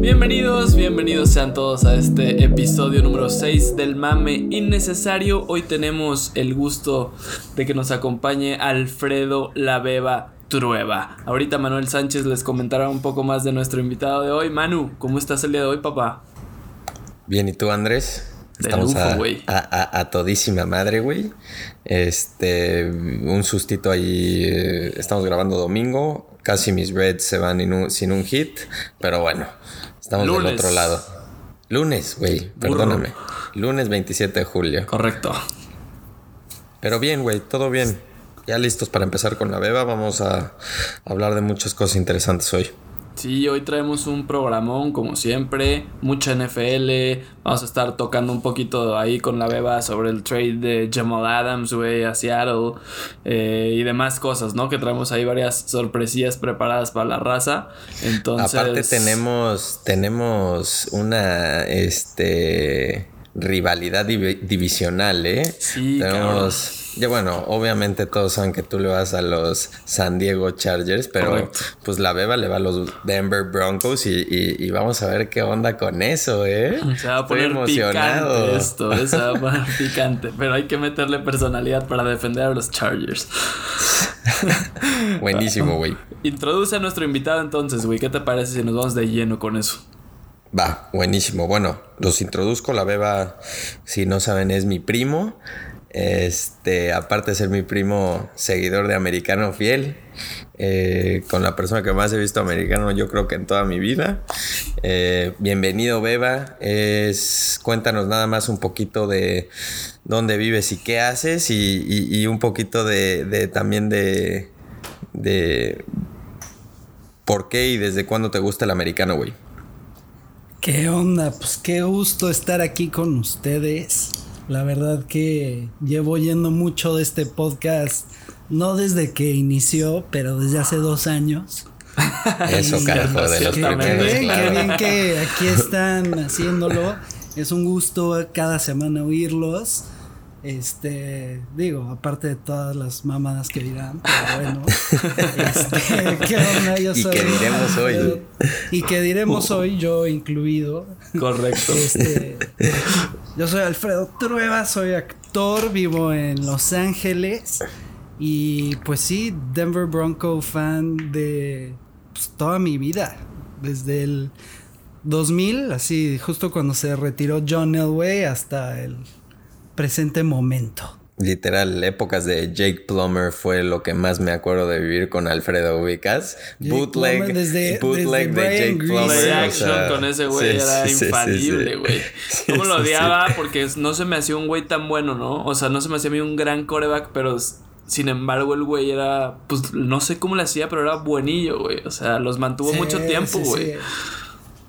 [0.00, 5.44] Bienvenidos, bienvenidos sean todos a este episodio número 6 del mame innecesario.
[5.46, 7.12] Hoy tenemos el gusto
[7.56, 11.18] de que nos acompañe Alfredo La Beba Trueba.
[11.26, 14.50] Ahorita Manuel Sánchez les comentará un poco más de nuestro invitado de hoy.
[14.50, 16.22] Manu, ¿cómo estás el día de hoy, papá?
[17.26, 18.37] Bien, ¿y tú, Andrés?
[18.58, 21.32] Estamos a, a, todísima madre, güey.
[21.84, 24.44] Este, un sustito ahí.
[24.44, 26.36] Eh, estamos grabando domingo.
[26.42, 28.58] Casi mis Reds se van sin un hit.
[28.98, 29.46] Pero bueno,
[30.00, 31.02] estamos del otro lado.
[31.68, 33.12] Lunes, güey, perdóname.
[33.54, 34.86] Lunes 27 de julio.
[34.86, 35.32] Correcto.
[36.80, 38.00] Pero bien, güey, todo bien.
[38.46, 39.84] Ya listos para empezar con la beba.
[39.84, 40.54] Vamos a
[41.04, 42.70] hablar de muchas cosas interesantes hoy.
[43.18, 48.96] Sí, hoy traemos un programón como siempre, mucha NFL, vamos a estar tocando un poquito
[48.96, 52.74] ahí con la beba sobre el trade de Jamal Adams, güey, a Seattle
[53.24, 54.68] eh, y demás cosas, ¿no?
[54.68, 57.70] Que traemos ahí varias sorpresillas preparadas para la raza.
[58.04, 58.54] Entonces...
[58.54, 65.56] Aparte tenemos, tenemos una, este, rivalidad divisional, ¿eh?
[65.58, 66.77] Sí, tenemos...
[66.96, 71.50] Ya bueno, obviamente todos saben que tú le vas a los San Diego Chargers, pero
[71.84, 75.76] pues la beba le va a los Denver Broncos y, vamos a ver qué onda
[75.76, 76.80] con eso, ¿eh?
[76.96, 78.46] Se va a poner emocionado.
[78.46, 82.50] picante esto, se va a poner picante, pero hay que meterle personalidad para defender a
[82.50, 83.28] los Chargers.
[85.20, 85.96] Buenísimo, güey.
[86.22, 87.98] Introduce a nuestro invitado entonces, güey.
[87.98, 89.78] ¿Qué te parece si nos vamos de lleno con eso?
[90.58, 91.46] Va, buenísimo.
[91.46, 92.72] Bueno, los introduzco.
[92.72, 93.38] La beba,
[93.84, 95.38] si no saben, es mi primo.
[95.90, 99.96] Este, aparte de ser mi primo seguidor de Americano Fiel,
[100.58, 103.78] eh, con la persona que más he visto americano, yo creo que en toda mi
[103.78, 104.22] vida.
[104.82, 106.58] Eh, bienvenido, Beba.
[106.60, 109.48] Es, cuéntanos nada más un poquito de
[110.04, 114.50] dónde vives y qué haces, y, un poquito de, también de,
[115.14, 115.84] de
[117.24, 119.32] por qué y desde cuándo te gusta el americano, güey.
[120.60, 121.30] ¿Qué onda?
[121.30, 124.10] Pues qué gusto estar aquí con ustedes.
[124.48, 128.06] La verdad que llevo oyendo mucho de este podcast,
[128.48, 131.66] no desde que inició, pero desde hace dos años.
[132.50, 134.06] Eso, carajo, de los primeros.
[134.06, 136.96] Qué bien, qué bien que aquí están haciéndolo.
[137.36, 139.84] Es un gusto cada semana oírlos.
[140.42, 144.62] Este, digo, aparte de todas las mamadas que dirán, pero bueno.
[144.66, 146.78] este, ¿qué onda?
[146.78, 148.22] Yo y que diremos hoy.
[148.70, 150.86] Y que diremos hoy, yo incluido.
[151.18, 151.72] Correcto.
[151.74, 152.38] Este,
[153.38, 157.60] yo soy Alfredo Trueba, soy actor, vivo en Los Ángeles.
[158.18, 161.72] Y pues sí, Denver Bronco fan de
[162.12, 163.16] pues, toda mi vida.
[163.62, 164.32] Desde el
[165.04, 168.96] 2000, así, justo cuando se retiró John Elway hasta el
[169.76, 170.97] presente momento.
[171.18, 175.80] Literal, épocas de Jake Plummer fue lo que más me acuerdo de vivir con Alfredo
[175.80, 176.38] Ubicas.
[176.60, 179.32] bootleg, bootleg de Jake Plummer.
[179.32, 182.00] action con ese güey era infalible, güey.
[182.48, 183.26] ¿Cómo lo odiaba?
[183.36, 185.44] Porque no se me hacía un güey tan bueno, ¿no?
[185.44, 187.36] O sea, no se me hacía a mí un gran coreback, pero
[187.88, 191.80] sin embargo el güey era, pues no sé cómo le hacía, pero era buenillo, güey.
[191.84, 193.74] O sea, los mantuvo mucho tiempo, güey.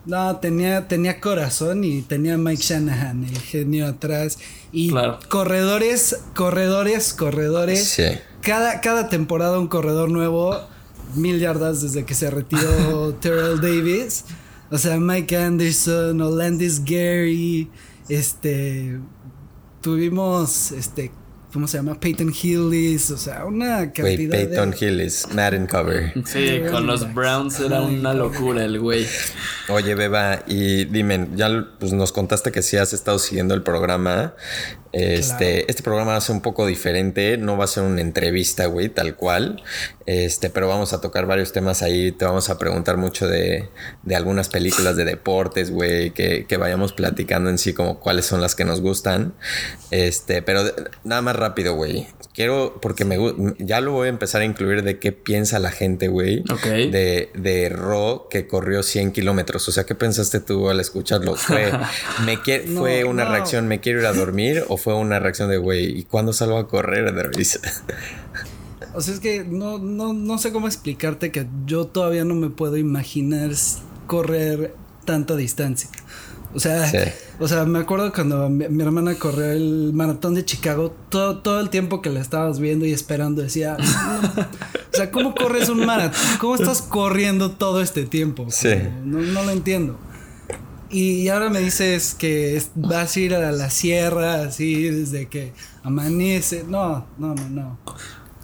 [0.09, 4.39] No, tenía, tenía corazón y tenía Mike Shanahan, el genio atrás.
[4.71, 4.91] Y
[5.29, 7.87] corredores, corredores, corredores.
[7.89, 8.05] Sí.
[8.41, 10.59] Cada, cada temporada un corredor nuevo.
[11.13, 14.25] Mil yardas desde que se retiró Terrell Davis.
[14.71, 17.69] O sea, Mike Anderson, Olandis Gary.
[18.09, 18.99] Este.
[19.81, 21.11] Tuvimos este
[21.51, 21.99] ¿Cómo se llama?
[21.99, 26.13] Peyton Hillis, o sea, una cantidad Wait, Peyton Hillis, Madden cover.
[26.25, 29.07] Sí, con los Browns era una locura el güey.
[29.67, 34.35] Oye, Beba, y dime, ya pues, nos contaste que sí has estado siguiendo el programa.
[34.91, 38.65] Este, este programa va a ser un poco diferente, no va a ser una entrevista,
[38.65, 39.61] güey, tal cual.
[40.07, 42.11] Este, pero vamos a tocar varios temas ahí.
[42.11, 43.69] Te vamos a preguntar mucho de,
[44.01, 48.41] de algunas películas de deportes, güey, que, que, vayamos platicando en sí, como cuáles son
[48.41, 49.33] las que nos gustan.
[49.91, 50.63] Este, pero
[51.03, 52.07] nada más rápido, güey.
[52.33, 53.17] Quiero, porque me
[53.57, 56.43] ya lo voy a empezar a incluir de qué piensa la gente, güey.
[56.63, 59.67] De, de Ro que corrió 100 kilómetros.
[59.67, 61.35] O sea, ¿qué pensaste tú al escucharlo?
[61.35, 61.71] ¿Fue,
[62.25, 62.37] me
[62.75, 64.63] fue una reacción, me quiero ir a dormir?
[64.67, 67.59] ¿O fue una reacción de, güey, ¿y cuándo salgo a correr de risa?
[68.95, 72.49] O sea, es que no, no, no sé cómo explicarte que yo todavía no me
[72.49, 73.51] puedo imaginar
[74.07, 74.73] correr
[75.05, 75.89] tanta distancia.
[76.53, 76.91] O sea,
[77.39, 81.69] o sea, me acuerdo cuando mi, hermana corrió el maratón de Chicago, todo, todo el
[81.69, 86.19] tiempo que la estabas viendo y esperando, decía, o sea, ¿cómo corres un maratón?
[86.39, 88.47] ¿Cómo estás corriendo todo este tiempo?
[88.49, 88.75] Sí.
[89.03, 89.99] No, no lo entiendo.
[90.91, 95.53] Y ahora me dices que vas a ir a la sierra así desde que
[95.83, 96.63] amanece.
[96.67, 97.79] No, no, no, no.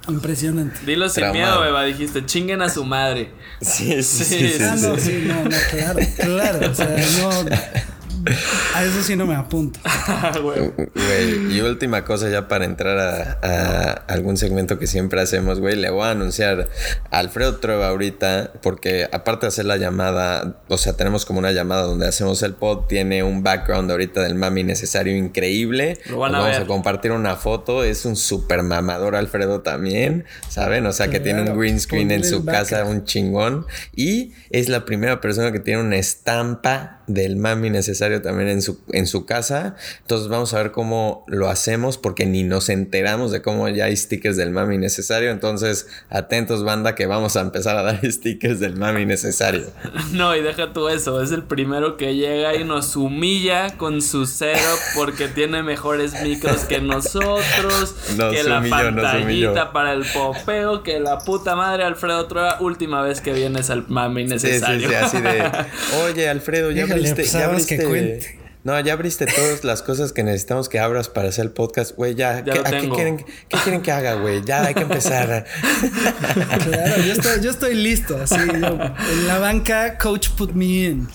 [0.07, 0.79] Impresionante.
[0.85, 1.83] Dilo sin miedo, beba.
[1.83, 3.31] Dijiste, chinguen a su madre.
[3.61, 4.49] Sí, sí, sí.
[4.49, 6.71] sí, ah, no, sí, no, no, claro, claro.
[6.71, 7.45] O sea, no.
[8.73, 9.79] A eso sí no me apunto.
[10.41, 15.75] güey, y última cosa ya para entrar a, algún segmento que siempre hacemos, güey.
[15.75, 16.67] Le voy a anunciar
[17.11, 21.51] a Alfredo Trueba ahorita, porque aparte de hacer la llamada, o sea, tenemos como una
[21.51, 25.99] llamada donde hacemos el pod, tiene un background ahorita del mami necesario increíble.
[26.09, 27.83] Lo van a vamos a compartir una foto.
[27.83, 30.85] Es un super mamador Alfredo también, ¿saben?
[30.87, 33.65] O sea, que tiene un green screen en su casa, un chingón.
[33.95, 38.79] Y es la primera persona que tiene una estampa del mami necesario también en su,
[38.91, 39.75] en su casa.
[40.01, 43.95] Entonces vamos a ver cómo lo hacemos porque ni nos enteramos de cómo ya hay
[43.95, 45.31] stickers del mami necesario.
[45.31, 49.65] Entonces atentos banda que vamos a empezar a dar stickers del mami necesario.
[50.11, 54.25] No, y deja tú eso, es el primero que llega y nos humilla con su
[54.25, 57.95] setup porque tiene mejores micros que nosotros,
[58.31, 63.33] que la pantallita para el popeo, que la puta madre Alfredo Trueba, última vez que
[63.33, 64.89] vienes al mami necesario.
[64.89, 65.51] Sí, sí, sí, así de,
[66.05, 70.79] oye Alfredo, ya abriste, ya abriste, no, ya abriste todas las cosas que necesitamos que
[70.79, 72.15] abras para hacer el podcast, güey.
[72.15, 74.43] Ya, ¿qué, quieren, ¿qué quieren que haga, güey?
[74.43, 75.45] Ya hay que empezar.
[76.63, 78.17] claro, yo estoy, yo estoy listo.
[78.19, 81.07] Así, en la banca, coach put me in.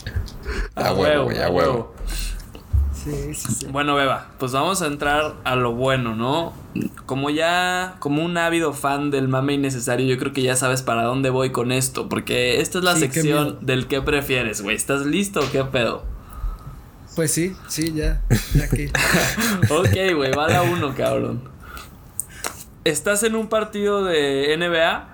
[0.76, 1.92] A, huevo, güey, a huevo.
[3.02, 3.66] Sí, sí, sí.
[3.66, 6.52] Bueno, Beba, pues vamos a entrar a lo bueno, ¿no?
[7.06, 11.04] Como ya, como un ávido fan del mame innecesario, yo creo que ya sabes para
[11.04, 14.76] dónde voy con esto, porque esta es la sección del que prefieres, güey.
[14.76, 16.04] ¿Estás listo o qué pedo?
[17.16, 18.22] Pues sí, sí, ya.
[18.54, 18.92] ya que.
[19.70, 21.42] ok, güey, va la uno, cabrón.
[22.84, 25.08] Estás en un partido de NBA,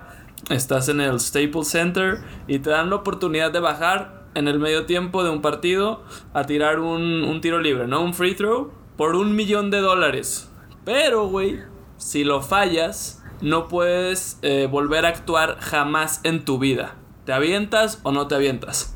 [0.49, 4.85] estás en el Staples Center y te dan la oportunidad de bajar en el medio
[4.85, 6.03] tiempo de un partido
[6.33, 8.03] a tirar un, tiro libre, ¿no?
[8.03, 10.49] Un free throw por un millón de dólares.
[10.85, 11.59] Pero, güey,
[11.97, 16.95] si lo fallas, no puedes eh, volver a actuar jamás en tu vida.
[17.25, 18.95] ¿Te avientas o no te avientas?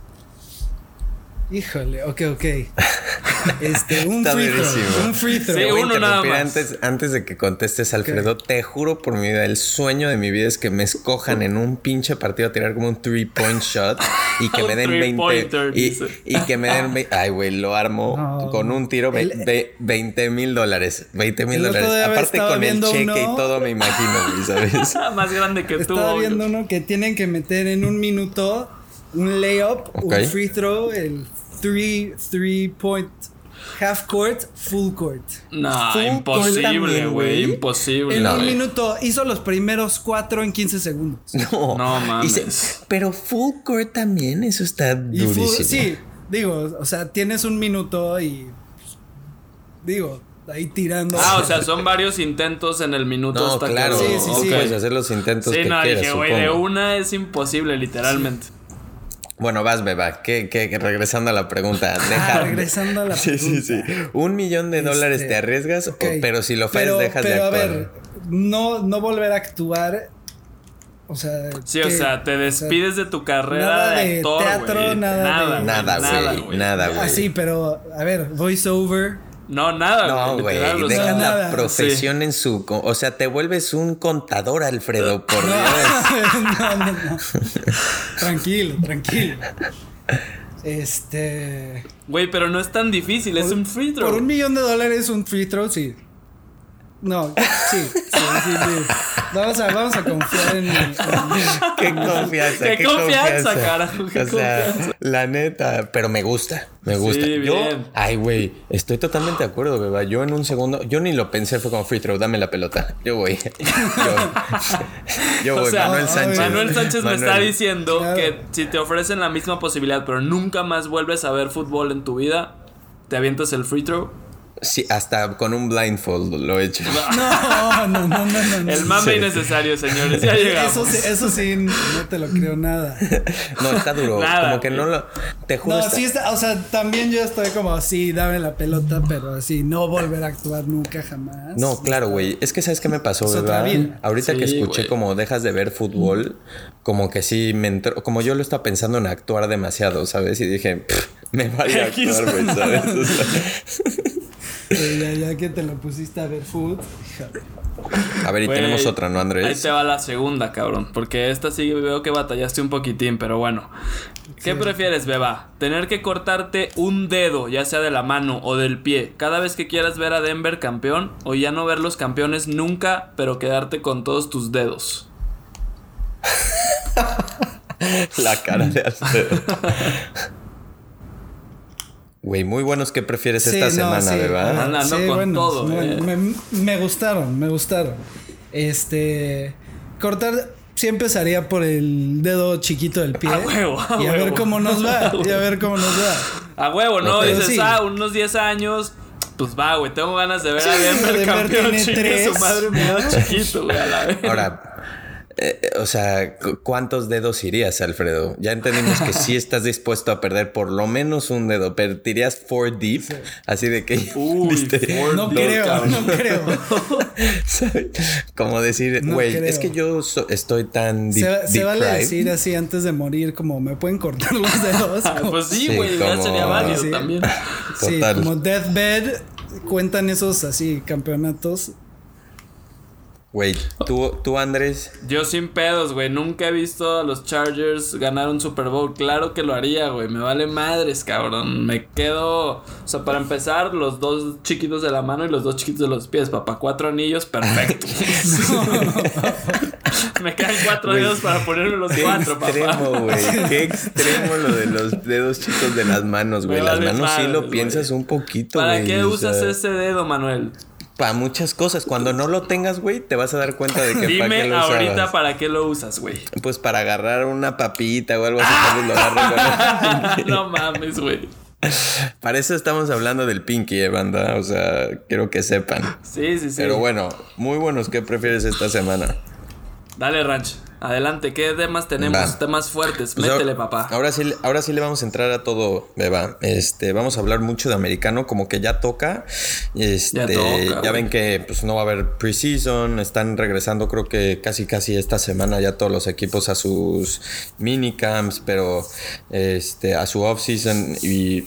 [1.51, 2.45] Híjole, ok, ok.
[3.61, 5.05] Este, un free throw.
[5.05, 5.57] Un free throw.
[5.57, 6.41] Sí, uno nada más.
[6.41, 10.31] Antes, antes de que contestes, Alfredo, te juro por mi vida, el sueño de mi
[10.31, 13.61] vida es que me escojan en un pinche partido a tirar como un three point
[13.61, 13.99] shot
[14.39, 15.71] y que me den 20.
[15.75, 17.07] Y, y, que me den.
[17.11, 21.07] Ay, güey, lo armo con un tiro de 20 mil dólares.
[21.13, 21.89] 20 mil dólares.
[22.05, 24.95] Aparte con el cheque y todo, me imagino, ¿sabes?
[25.15, 25.93] Más grande que tú.
[25.93, 28.69] Estaba viendo uno que tienen que meter en un minuto
[29.13, 31.25] un layup, un free throw, el
[31.61, 33.09] three, three point
[33.79, 35.23] half court, full court.
[35.51, 37.43] No, imposible, güey.
[37.43, 38.17] Imposible.
[38.17, 41.19] En un minuto hizo los primeros cuatro en 15 segundos.
[41.51, 42.83] No, no mames.
[42.87, 45.47] pero full court también, eso está durísimo.
[45.47, 45.97] sí,
[46.29, 48.47] digo, o sea, tienes un minuto y.
[49.83, 51.17] Digo, ahí tirando.
[51.19, 53.97] Ah, o sea, son varios intentos en el minuto no, claro.
[53.97, 54.49] Sí, sí, sí.
[54.49, 58.47] Puedes hacer los intentos sí, que no, quieras, dije, güey, de una es imposible, literalmente.
[59.41, 60.21] Bueno, vas, Beba.
[60.21, 61.95] Que, que, regresando a la pregunta.
[61.97, 63.43] Ah, deja, regresando a la pregunta.
[63.43, 63.83] Sí, sí, sí.
[64.13, 65.91] Un millón de dólares te este, arriesgas,
[66.21, 67.51] pero si lo fallas, dejas de actuar.
[67.51, 67.89] Pero a ver,
[68.29, 70.09] no, no volver a actuar.
[71.07, 71.49] O sea.
[71.65, 74.43] Sí, o sea, te despides de tu carrera de, actor.
[74.43, 76.57] Teatro, nada, nada, nada, güey.
[76.57, 76.99] Nada, güey.
[77.01, 79.17] Ah, sí, pero a ver, voiceover
[79.51, 80.07] no, nada.
[80.07, 80.57] No, güey.
[80.87, 82.65] Deja la profesión en su.
[82.69, 85.57] O sea, te vuelves un contador, Alfredo, por Dios.
[86.41, 87.17] no, no, no.
[88.19, 89.35] tranquilo, tranquilo.
[90.63, 91.83] Este.
[92.07, 94.09] Güey, pero no es tan difícil, es un free throw.
[94.09, 95.95] Por un millón de dólares, un free throw, sí.
[97.01, 97.33] No,
[97.71, 98.51] sí, sí, sí,
[99.33, 100.65] Vamos, a, vamos a confiar en,
[101.77, 102.75] Qué confianza.
[102.75, 104.05] Qué, confianza, carajo.
[104.05, 104.91] Qué confianza.
[104.99, 106.67] La neta, pero me gusta.
[106.83, 107.25] Me gusta.
[107.25, 107.55] yo,
[107.93, 110.03] ay, güey, estoy totalmente de acuerdo, beba.
[110.03, 112.95] Yo en un segundo, yo ni lo pensé, fue como free throw, dame la pelota.
[113.05, 113.39] Yo voy.
[115.45, 116.39] Yo, voy, Manuel Sánchez.
[116.39, 120.87] Manuel Sánchez me está diciendo que si te ofrecen la misma posibilidad, pero nunca más
[120.87, 122.55] vuelves a ver fútbol en tu vida,
[123.07, 124.11] te avientas el free throw.
[124.63, 126.83] Sí, hasta con un blindfold lo he hecho.
[126.83, 128.71] No, no, no, no, no.
[128.71, 130.21] El mame innecesario, señores.
[130.21, 130.77] Ya llegamos.
[130.93, 132.95] Eso, eso sí, no te lo creo nada.
[133.59, 134.19] No, está duro.
[134.19, 135.03] como que no lo.
[135.47, 135.77] Te juro.
[135.77, 136.29] No, sí está.
[136.29, 140.27] O sea, también yo estoy como, sí, dame la pelota, pero así, no volver a
[140.27, 141.57] actuar nunca jamás.
[141.57, 142.37] No, claro, güey.
[142.39, 143.65] Es que, ¿sabes qué me pasó, verdad?
[144.03, 146.37] Ahorita que escuché como dejas de ver fútbol,
[146.83, 147.95] como que sí me entró.
[148.03, 150.39] Como yo lo estaba pensando en actuar demasiado, ¿sabes?
[150.39, 150.85] Y dije,
[151.31, 152.83] me vale actuar, güey, ¿sabes?
[154.99, 156.79] ya, ya, que te lo pusiste a ver food.
[158.25, 159.45] A ver, y tenemos otra, ¿no, Andrés?
[159.45, 160.89] Ahí te va la segunda, cabrón.
[160.93, 163.69] Porque esta sí veo que batallaste un poquitín, pero bueno.
[164.43, 165.49] ¿Qué prefieres, Beba?
[165.57, 169.55] ¿Tener que cortarte un dedo, ya sea de la mano o del pie, cada vez
[169.55, 171.11] que quieras ver a Denver campeón?
[171.23, 175.09] ¿O ya no ver los campeones nunca, pero quedarte con todos tus dedos?
[178.17, 179.41] la cara de Alfredo.
[182.23, 184.63] Güey, muy buenos que prefieres esta semana, Beba.
[184.63, 185.81] Andando con todo.
[185.81, 186.35] Eh.
[186.51, 187.95] me gustaron, me gustaron.
[188.51, 189.55] Este.
[189.99, 193.29] Cortar sí empezaría por el dedo chiquito del pie.
[193.29, 193.79] A huevo.
[193.99, 195.11] y a ver cómo nos va.
[195.23, 196.65] Y a ver cómo nos va.
[196.65, 197.21] A huevo, ¿no?
[197.21, 198.93] Dices, ah, unos 10 años.
[199.37, 201.71] Pues va, güey, tengo ganas de ver a Denver campeón.
[201.71, 204.17] Tiene su madre mi dedo chiquito, güey, a la vez.
[204.23, 204.70] Ahora,
[205.37, 208.35] eh, o sea, ¿cuántos dedos irías, Alfredo?
[208.39, 212.09] Ya entendimos que sí estás dispuesto a perder por lo menos un dedo, pero te
[212.09, 213.03] irías four deep,
[213.45, 214.11] así de que...
[214.15, 214.67] Uy,
[215.15, 216.41] no, creo, no creo,
[218.35, 222.91] Como decir, güey, es que yo estoy tan deep, Se, vale decir así antes de
[222.91, 225.03] morir, como me pueden cortar los dedos.
[225.29, 227.21] Pues sí, güey, ya sería válido también.
[227.79, 229.21] Sí, como Deathbed,
[229.67, 231.73] cuentan esos así campeonatos
[233.33, 234.91] Güey, ¿tú, ¿tú, Andrés?
[235.07, 236.09] Yo sin pedos, güey.
[236.09, 238.93] Nunca he visto a los Chargers ganar un Super Bowl.
[238.93, 240.09] Claro que lo haría, güey.
[240.09, 241.65] Me vale madres, cabrón.
[241.65, 242.57] Me quedo.
[242.57, 245.87] O sea, para empezar, los dos chiquitos de la mano y los dos chiquitos de
[245.87, 246.29] los pies.
[246.29, 247.87] Papá, cuatro anillos, perfecto.
[250.21, 253.17] Me quedan cuatro dedos para ponerme los cuatro, extremo, güey.
[253.49, 256.61] Qué extremo lo de los dedos chicos de las manos, güey.
[256.61, 258.71] Las manos sí lo piensas un poquito, güey.
[258.71, 260.51] ¿Para qué usas ese dedo, Manuel?
[261.01, 261.85] Para muchas cosas.
[261.85, 264.47] Cuando no lo tengas, güey, te vas a dar cuenta de que Dime para qué
[264.49, 266.19] lo ahorita para qué lo usas, güey.
[266.43, 268.53] Pues para agarrar una papita o algo así.
[270.27, 271.27] no mames, güey.
[272.19, 274.35] Para eso estamos hablando del Pinky, eh, banda.
[274.35, 275.81] O sea, quiero que sepan.
[276.03, 276.57] Sí, sí, sí.
[276.57, 277.89] Pero bueno, muy buenos.
[277.89, 279.15] ¿Qué prefieres esta semana?
[279.97, 280.57] Dale, Ranch.
[280.81, 282.39] Adelante, ¿qué temas tenemos?
[282.39, 283.13] Temas fuertes.
[283.13, 283.87] Pues Métele, papá.
[283.91, 286.39] Ahora sí, ahora sí le vamos a entrar a todo, Beba.
[286.41, 289.23] Este, vamos a hablar mucho de americano, como que ya toca.
[289.75, 290.35] Este,
[290.83, 292.99] ya, ven que pues, no va a haber preseason.
[292.99, 297.21] Están regresando, creo que casi casi esta semana ya todos los equipos a sus
[297.59, 298.83] minicamps, pero
[299.29, 300.97] este, a su off-season.
[301.03, 301.43] Y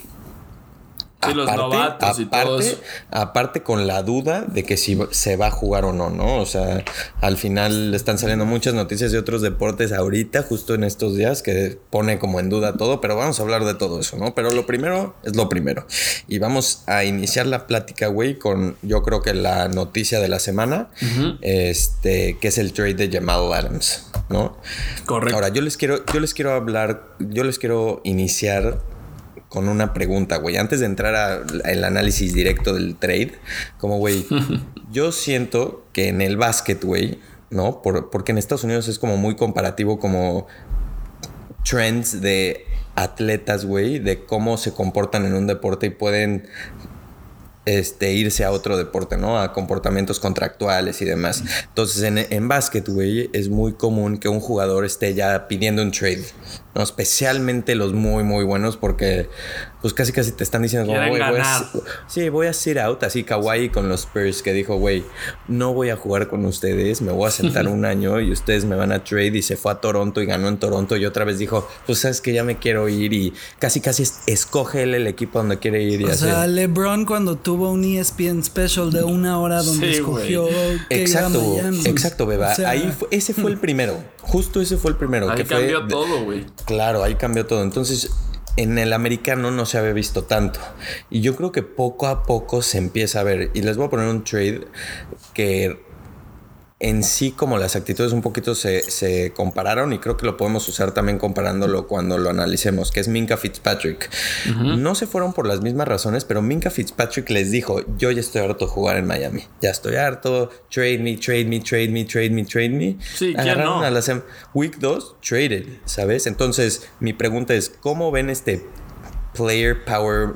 [1.24, 2.78] aparte,
[3.10, 6.40] aparte, con la duda de que si se va a jugar o no, ¿no?
[6.40, 6.84] O sea,
[7.20, 11.78] al final están saliendo muchas noticias de otros deportes ahorita, justo en estos días, que
[11.90, 14.34] pone como en duda todo, pero vamos a hablar de todo eso, ¿no?
[14.34, 15.86] Pero lo primero es lo primero.
[16.28, 20.38] Y vamos a iniciar la plática, güey, con yo creo que la noticia de la
[20.38, 20.88] semana,
[21.40, 24.56] este, que es el trade de Jamal Adams, ¿no?
[25.06, 25.36] Correcto.
[25.36, 28.80] Ahora, yo les quiero, yo les quiero hablar, yo les quiero iniciar
[29.54, 30.56] con una pregunta, güey.
[30.56, 33.34] Antes de entrar al análisis directo del trade,
[33.78, 34.26] como, güey,
[34.90, 37.20] yo siento que en el básquet, güey,
[37.50, 37.80] ¿no?
[37.80, 40.48] porque en Estados Unidos es como muy comparativo como
[41.62, 42.64] trends de
[42.96, 46.48] atletas, güey, de cómo se comportan en un deporte y pueden
[47.64, 49.40] este, irse a otro deporte, ¿no?
[49.40, 51.44] A comportamientos contractuales y demás.
[51.68, 55.92] Entonces, en, en básquet, güey, es muy común que un jugador esté ya pidiendo un
[55.92, 56.24] trade,
[56.74, 56.82] ¿no?
[56.82, 59.28] Especialmente los muy, muy buenos, porque
[59.84, 61.70] pues casi casi te están diciendo, como, güey, voy a,
[62.06, 65.04] sí, voy a sit out, así kawaii con los Spurs, que dijo, güey,
[65.46, 68.76] no voy a jugar con ustedes, me voy a sentar un año y ustedes me
[68.76, 71.38] van a trade y se fue a Toronto y ganó en Toronto y otra vez
[71.38, 75.38] dijo, pues sabes que ya me quiero ir y casi casi escoge él el equipo
[75.38, 76.00] donde quiere ir.
[76.00, 80.46] Y o sea, LeBron cuando tuvo un ESPN special de una hora donde escogió
[80.88, 85.30] que exacto, exacto, beba, ahí ese fue el primero, justo ese fue el primero.
[85.30, 86.46] Ahí cambió todo, güey.
[86.64, 87.62] Claro, ahí cambió todo.
[87.62, 88.10] Entonces
[88.56, 90.60] en el americano no se había visto tanto.
[91.10, 93.50] Y yo creo que poco a poco se empieza a ver.
[93.54, 94.66] Y les voy a poner un trade
[95.32, 95.83] que
[96.80, 100.92] en sí como las actitudes un poquito se, compararon y creo que lo podemos usar
[100.92, 104.10] también comparándolo cuando lo analicemos, que es Minka Fitzpatrick.
[104.46, 108.42] No se fueron por las mismas razones, pero Minka Fitzpatrick les dijo, yo ya estoy
[108.42, 112.30] harto de jugar en Miami, ya estoy harto, trade me, trade me, trade me, trade
[112.30, 112.96] me, trade me.
[113.14, 113.84] Sí, Agarraron no?
[113.84, 114.02] a la
[114.52, 116.26] Week 2, traded, ¿sabes?
[116.26, 118.66] Entonces mi pregunta es, ¿cómo ven este
[119.34, 120.34] player power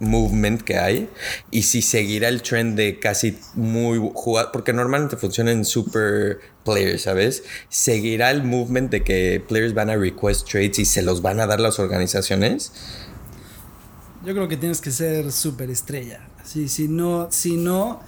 [0.00, 1.08] movement que hay
[1.50, 7.02] y si seguirá el trend de casi muy jugar, porque normalmente funciona en super players,
[7.02, 7.44] ¿sabes?
[7.68, 11.46] Seguirá el movement de que players van a request trades y se los van a
[11.46, 12.72] dar las organizaciones.
[14.24, 16.28] Yo creo que tienes que ser super estrella.
[16.44, 18.00] Sí, si no, si no,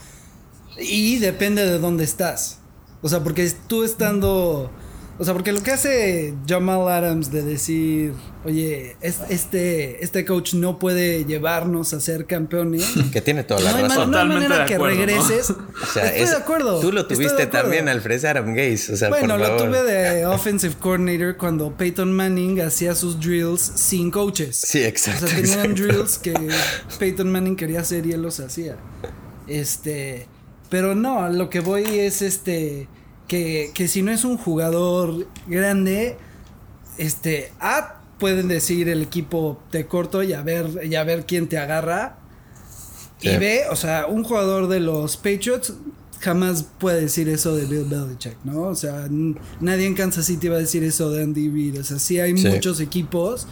[0.78, 2.58] y depende de dónde estás.
[3.02, 4.70] O sea, porque tú estando
[5.18, 8.12] O sea, porque lo que hace Jamal Adams de decir,
[8.44, 12.92] oye, este, este coach no puede llevarnos a ser campeones.
[13.12, 14.10] Que tiene toda la razón.
[14.10, 15.50] No hay manera que regreses.
[15.82, 16.80] O sea, estoy de acuerdo.
[16.80, 18.92] Tú lo tuviste también al Adam Gaze.
[18.92, 24.10] O sea, bueno, lo tuve de offensive coordinator cuando Peyton Manning hacía sus drills sin
[24.10, 24.56] coaches.
[24.56, 25.26] Sí, exacto.
[25.26, 26.34] O sea, tenían drills que
[26.98, 28.76] Peyton Manning quería hacer y él los hacía.
[29.46, 30.26] Este.
[30.70, 32.88] Pero no, lo que voy es este
[33.32, 36.18] que, si no es un jugador grande,
[36.98, 41.48] este, A, pueden decir el equipo te corto y a ver, y a ver quién
[41.48, 42.18] te agarra.
[43.22, 45.72] Y B, o sea, un jugador de los Patriots
[46.20, 48.62] jamás puede decir eso de Bill Belichick, ¿no?
[48.62, 49.08] O sea,
[49.60, 51.80] nadie en Kansas City va a decir eso de Andy Reid.
[51.80, 53.46] O sea, sí hay muchos equipos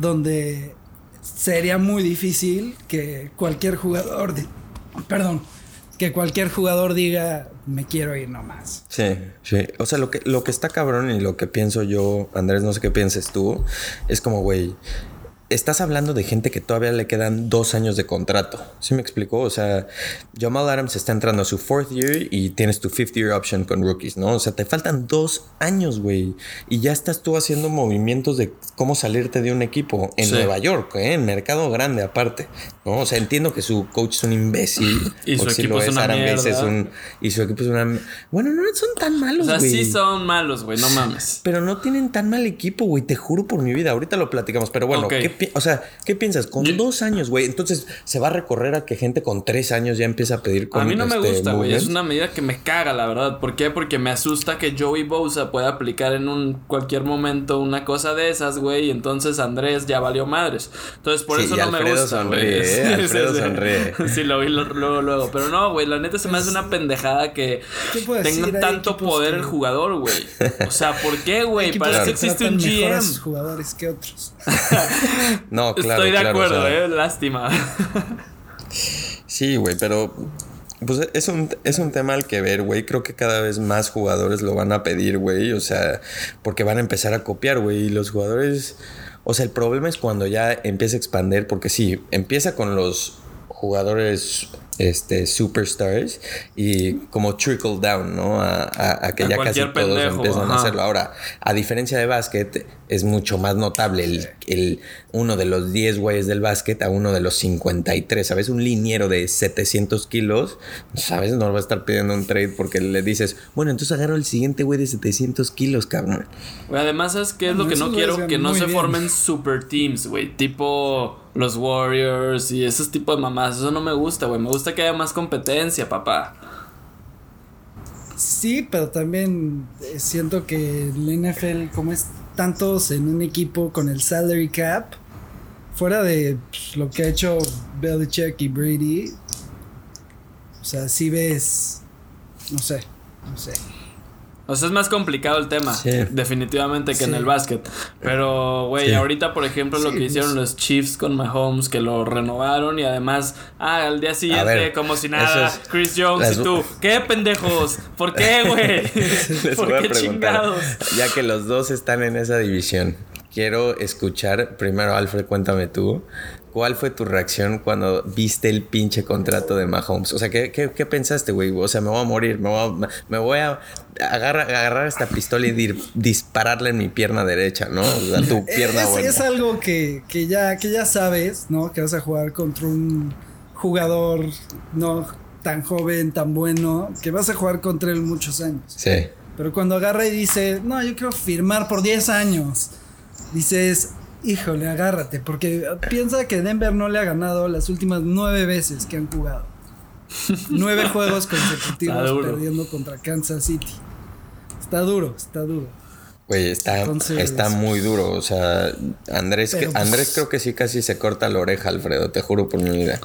[0.00, 0.74] donde
[1.22, 4.46] sería muy difícil que cualquier jugador de,
[5.08, 5.42] perdón,
[6.00, 8.86] que cualquier jugador diga, me quiero ir nomás.
[8.88, 9.68] Sí, sí.
[9.78, 12.72] O sea, lo que, lo que está cabrón y lo que pienso yo, Andrés, no
[12.72, 13.62] sé qué pienses tú,
[14.08, 14.74] es como, güey,
[15.50, 18.62] estás hablando de gente que todavía le quedan dos años de contrato.
[18.78, 19.40] ¿Sí me explicó?
[19.40, 19.88] O sea,
[20.38, 23.82] Jamal Adams está entrando a su fourth year y tienes tu fifth year option con
[23.82, 24.28] rookies, ¿no?
[24.28, 26.34] O sea, te faltan dos años, güey.
[26.68, 30.94] Y ya estás tú haciendo movimientos de cómo salirte de un equipo en Nueva York,
[30.94, 31.14] ¿eh?
[31.14, 32.46] En mercado grande aparte,
[32.84, 32.98] ¿no?
[32.98, 35.12] O sea, entiendo que su coach es un imbécil.
[35.26, 36.64] y su equipo es, una mierda.
[36.64, 36.90] un,
[37.20, 37.98] y su equipo es una...
[38.30, 39.56] Bueno, no son tan malos, güey.
[39.56, 41.40] O sea, sí son malos, güey, no mames.
[41.42, 43.02] Pero no tienen tan mal equipo, güey.
[43.02, 43.90] Te juro por mi vida.
[43.90, 44.70] Ahorita lo platicamos.
[44.70, 46.46] Pero bueno, ¿qué o sea, ¿qué piensas?
[46.46, 47.44] Con dos años, güey.
[47.44, 50.68] Entonces, ¿se va a recorrer a que gente con tres años ya empieza a pedir
[50.68, 51.72] con A mí no me este, gusta, güey.
[51.72, 53.40] Es una medida que me caga, la verdad.
[53.40, 53.70] ¿Por qué?
[53.70, 58.30] Porque me asusta que Joey Bosa pueda aplicar en un cualquier momento una cosa de
[58.30, 58.86] esas, güey.
[58.86, 60.70] Y entonces Andrés ya valió madres.
[60.96, 62.40] Entonces, por eso no me gusta, güey.
[62.42, 62.94] ¿eh?
[62.94, 63.94] Alfredo sonríe.
[64.08, 65.30] sí, lo vi luego, luego.
[65.32, 65.86] Pero no, güey.
[65.86, 67.60] La neta se me hace una pendejada que
[68.22, 70.14] tenga tanto poder el jugador, güey.
[70.66, 71.70] O sea, ¿por qué, güey?
[71.78, 73.18] Para eso existe un GM.
[73.18, 74.34] jugadores que otros.
[75.50, 76.04] no, claro.
[76.04, 76.88] Estoy de acuerdo, eh.
[76.88, 77.50] Lástima.
[79.26, 80.14] sí, güey, pero.
[80.86, 82.86] Pues es un, es un tema al que ver, güey.
[82.86, 85.52] Creo que cada vez más jugadores lo van a pedir, güey.
[85.52, 86.00] O sea,
[86.42, 87.84] porque van a empezar a copiar, güey.
[87.84, 88.76] Y los jugadores.
[89.24, 93.18] O sea, el problema es cuando ya empieza a expandir, porque sí, empieza con los
[93.48, 94.48] jugadores
[94.80, 96.20] este, superstars
[96.56, 98.40] y como trickle down, ¿no?
[98.40, 98.70] A,
[99.06, 100.80] a, que ya casi todos empiezan a hacerlo.
[100.80, 104.80] Ahora, a diferencia de básquet, es mucho más notable el, el
[105.12, 108.48] uno de los 10 güeyes del básquet a uno de los 53, ¿sabes?
[108.48, 110.58] Un liniero de 700 kilos,
[110.94, 111.34] ¿sabes?
[111.34, 114.62] No va a estar pidiendo un trade porque le dices, bueno, entonces agarro el siguiente
[114.62, 116.26] güey de 700 kilos, cabrón.
[116.72, 118.26] Además, ¿sabes qué es lo que no quiero?
[118.26, 120.34] Que no se formen super teams, güey.
[120.36, 123.58] Tipo los Warriors y esos tipos de mamás.
[123.58, 124.40] Eso no me gusta, güey.
[124.40, 126.34] Me gusta que haya más competencia, papá.
[128.16, 133.88] Sí, pero también eh, siento que el NFL, como es tantos en un equipo con
[133.88, 134.92] el salary cap,
[135.74, 137.38] fuera de pues, lo que ha hecho
[137.80, 139.10] Belichick y Brady,
[140.60, 141.80] o sea, si ves,
[142.50, 142.82] no sé,
[143.30, 143.52] no sé.
[144.50, 145.72] O sea, es más complicado el tema,
[146.10, 147.60] definitivamente, que en el básquet.
[148.00, 150.10] Pero, güey, ahorita, por ejemplo, lo que pues.
[150.10, 154.96] hicieron los Chiefs con Mahomes, que lo renovaron y además, ah, al día siguiente, como
[154.96, 157.78] si nada, Chris Jones y tú, ¿qué pendejos?
[157.96, 159.54] ¿Por qué, güey?
[159.54, 160.60] ¿Por qué chingados?
[160.96, 162.96] Ya que los dos están en esa división,
[163.32, 166.02] quiero escuchar, primero, Alfred, cuéntame tú,
[166.52, 170.12] ¿Cuál fue tu reacción cuando viste el pinche contrato de Mahomes?
[170.12, 171.50] O sea, ¿qué, qué, qué pensaste, güey?
[171.50, 173.60] O sea, me voy a morir, me voy a, me voy a
[174.00, 177.82] agarrar, agarrar esta pistola y dispararle en mi pierna derecha, ¿no?
[177.82, 181.72] O sea, tu pierna es, Es algo que, que, ya, que ya sabes, ¿no?
[181.72, 183.14] Que vas a jugar contra un
[183.54, 184.26] jugador
[184.72, 185.06] no
[185.42, 188.62] tan joven, tan bueno, que vas a jugar contra él muchos años.
[188.66, 189.08] Sí.
[189.36, 192.70] Pero cuando agarra y dice, no, yo quiero firmar por 10 años,
[193.32, 193.90] dices,
[194.22, 198.96] híjole, agárrate, porque piensa que Denver no le ha ganado las últimas nueve veces que
[198.96, 199.44] han jugado.
[200.50, 203.74] nueve juegos consecutivos perdiendo contra Kansas City.
[204.60, 205.68] Está duro, está duro.
[206.28, 206.82] Güey, está,
[207.18, 208.12] está muy duro.
[208.12, 208.72] O sea,
[209.12, 212.62] Andrés, pues, Andrés creo que sí casi se corta la oreja, Alfredo, te juro por
[212.62, 213.00] mi vida.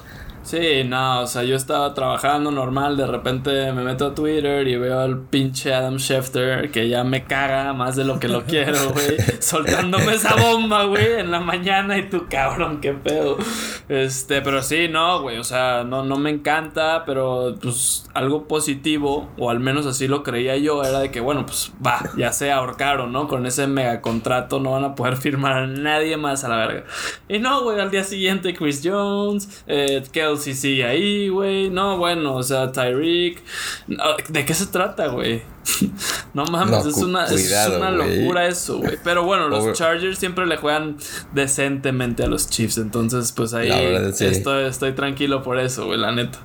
[0.46, 4.76] Sí, no, o sea, yo estaba trabajando normal, de repente me meto a Twitter y
[4.78, 8.78] veo al pinche Adam Schefter que ya me caga más de lo que lo quiero,
[8.94, 13.38] güey, soltándome esa bomba, güey, en la mañana y tú, cabrón, qué pedo.
[13.90, 19.32] Este, pero sí, no, güey, o sea, no, no me encanta, pero pues algo positivo,
[19.40, 22.52] o al menos así lo creía yo, era de que, bueno, pues va, ya se
[22.52, 23.28] ahorcaron, ¿no?
[23.28, 26.84] Con ese mega contrato no van a poder firmar a nadie más a la verga.
[27.28, 31.70] Y no, güey, al día siguiente Chris Jones, eh, Kel Kelsey sigue ahí, güey.
[31.70, 33.42] No, bueno, o sea, Tyreek.
[34.30, 35.42] ¿De qué se trata, güey?
[36.34, 38.98] no mames, es, una, es una locura eso, güey.
[39.04, 40.98] Pero bueno, los Chargers siempre le juegan
[41.34, 42.78] decentemente a los Chiefs.
[42.78, 43.72] Entonces, pues ahí
[44.20, 46.40] estoy, estoy tranquilo por eso, güey, la neta.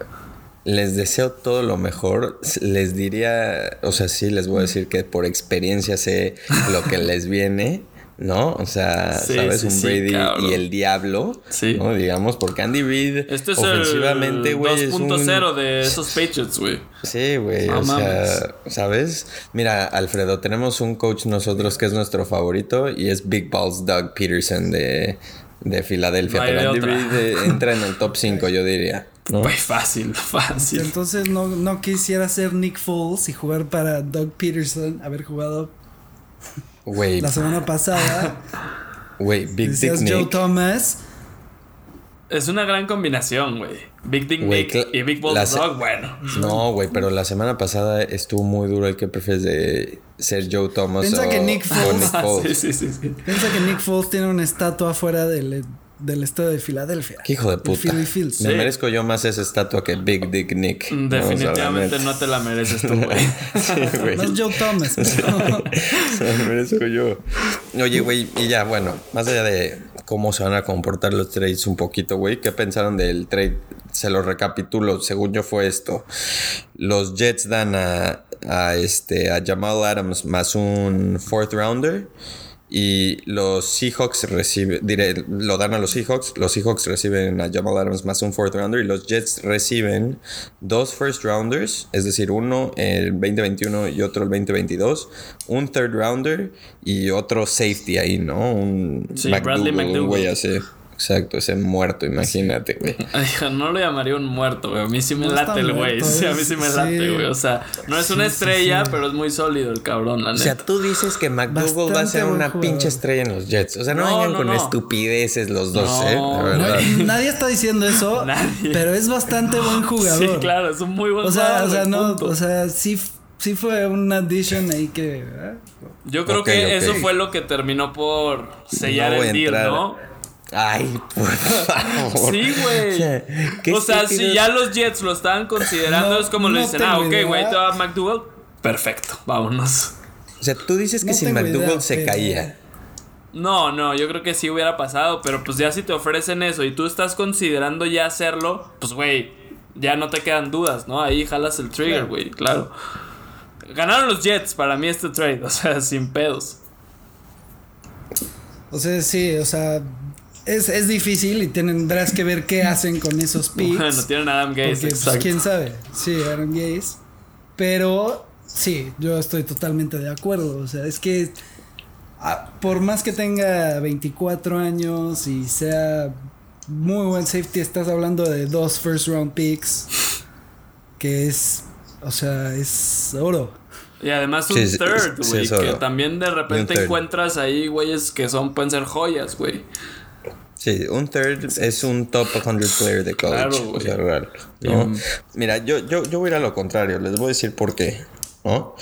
[0.64, 2.38] Les deseo todo lo mejor.
[2.60, 6.34] Les diría, o sea, sí, les voy a decir que por experiencia sé
[6.70, 7.82] lo que les viene.
[8.20, 8.52] ¿No?
[8.52, 9.64] O sea, ¿sabes?
[9.64, 10.14] un Brady
[10.46, 11.74] y el diablo, sí.
[11.78, 11.94] ¿no?
[11.94, 16.80] Digamos, porque Andy Reid este es ofensivamente, güey, 2.0 de esos Patriots, güey.
[17.02, 19.26] Sí, güey, o sea, ¿sabes?
[19.54, 24.12] Mira, Alfredo, tenemos un coach nosotros que es nuestro favorito y es Big Balls Doug
[24.14, 25.16] Peterson de,
[25.62, 26.42] de Filadelfia.
[26.44, 29.06] pero Andy Reid eh, entra en el top 5, yo diría.
[29.30, 29.40] ¿no?
[29.40, 30.80] Pues fácil, fácil.
[30.80, 35.70] Entonces no, no quisiera ser Nick Foles y jugar para Doug Peterson, haber jugado
[36.86, 38.36] la semana pasada.
[39.18, 40.98] Güey, Big Dick Joe Thomas.
[42.30, 43.72] Es una gran combinación, güey.
[44.04, 46.16] Big Dick Nick y Big Balls Dog, bueno.
[46.38, 50.68] No, güey, pero la semana pasada estuvo muy duro el que prefieres de ser Joe
[50.68, 52.56] Thomas Piensa que Nick Foles.
[52.56, 55.64] sí, sí, sí, Piensa que Nick Foles tiene una estatua afuera del
[56.00, 57.18] del estado de Filadelfia.
[57.24, 57.92] Qué hijo de puta.
[57.92, 60.90] Me merezco yo más esa estatua que Big Dick Nick.
[60.90, 63.18] Definitivamente no, te la mereces tú, güey.
[63.54, 64.16] sí, güey.
[64.16, 64.96] No es Joe Thomas.
[66.20, 67.18] me merezco yo.
[67.80, 71.66] Oye, güey, y ya, bueno, más allá de cómo se van a comportar los trades
[71.66, 73.58] un poquito, güey, ¿qué pensaron del trade?
[73.92, 76.04] Se lo recapitulo, según yo fue esto.
[76.76, 82.08] Los Jets dan a, a este, a Jamal Adams más un fourth rounder
[82.70, 87.76] y los Seahawks reciben, diré, lo dan a los Seahawks, los Seahawks reciben a Jamal
[87.76, 90.18] Adams más un fourth rounder y los Jets reciben
[90.60, 95.08] dos first rounders, es decir, uno el 2021 y otro el 2022,
[95.48, 96.52] un third rounder
[96.84, 98.52] y otro safety ahí, ¿no?
[98.52, 100.00] Un sí, Bradley McDougall.
[100.02, 100.60] Un güey así.
[101.00, 102.94] Exacto, ese muerto, imagínate, güey.
[103.52, 104.82] No lo llamaría un muerto, güey.
[104.82, 106.02] A mí sí me late el güey.
[106.02, 107.24] Sí, a mí sí me late, güey.
[107.24, 110.42] O sea, no es una estrella, pero es muy sólido el cabrón, la neta.
[110.42, 113.78] O sea, tú dices que McDougall va a ser una pinche estrella en los Jets.
[113.78, 116.20] O sea, no, vengan con estupideces los dos, ¿eh?
[116.44, 116.80] verdad.
[116.98, 118.22] Nadie está diciendo eso.
[118.26, 118.70] Nadie.
[118.70, 120.34] Pero es bastante buen jugador.
[120.34, 123.00] Sí, claro, es un muy buen o sea, O sea, no, o sea, sí
[123.38, 125.20] sí fue una addition ahí que.
[125.20, 125.54] ¿eh?
[126.04, 130.09] Yo creo que eso fue lo que terminó por sellar el deal, ¿no?
[130.52, 132.32] Ay, por favor.
[132.32, 133.72] Sí, güey.
[133.72, 137.14] O sea, si ya los Jets lo estaban considerando, es como le dicen, ah, ok,
[137.26, 138.22] güey, te va McDougall.
[138.60, 139.94] Perfecto, vámonos.
[140.40, 142.56] O sea, tú dices que si McDougall se caía.
[143.32, 146.64] No, no, yo creo que sí hubiera pasado, pero pues ya si te ofrecen eso
[146.64, 149.32] y tú estás considerando ya hacerlo, pues güey,
[149.76, 151.00] ya no te quedan dudas, ¿no?
[151.00, 152.72] Ahí jalas el trigger, güey, claro.
[153.72, 156.58] Ganaron los Jets para mí este trade, o sea, sin pedos.
[158.72, 159.80] O sea, sí, o sea,
[160.56, 163.76] es, es, difícil y tendrás que ver qué hacen con esos picks.
[163.78, 165.72] Bueno, tienen a Adam Gaze, pues, quién sabe.
[165.92, 166.96] Sí, Adam Gaze.
[167.56, 170.58] Pero sí, yo estoy totalmente de acuerdo.
[170.58, 171.32] O sea, es que
[172.20, 176.12] ah, por más que tenga 24 años y sea
[176.66, 180.24] muy buen safety, estás hablando de dos first round picks.
[180.98, 181.64] Que es,
[182.02, 183.52] o sea, es oro.
[184.02, 185.46] Y además un third, güey.
[185.46, 189.62] que también de repente encuentras ahí, güeyes, que son, pueden ser joyas, güey.
[190.60, 193.48] Sí, un third es un top 100 player de college.
[193.48, 194.28] Claro, o sea, real,
[194.60, 194.92] ¿no?
[195.32, 196.98] Mira, yo, yo, yo voy a ir a lo contrario.
[196.98, 197.96] Les voy a decir por qué.
[198.44, 198.74] ¿no?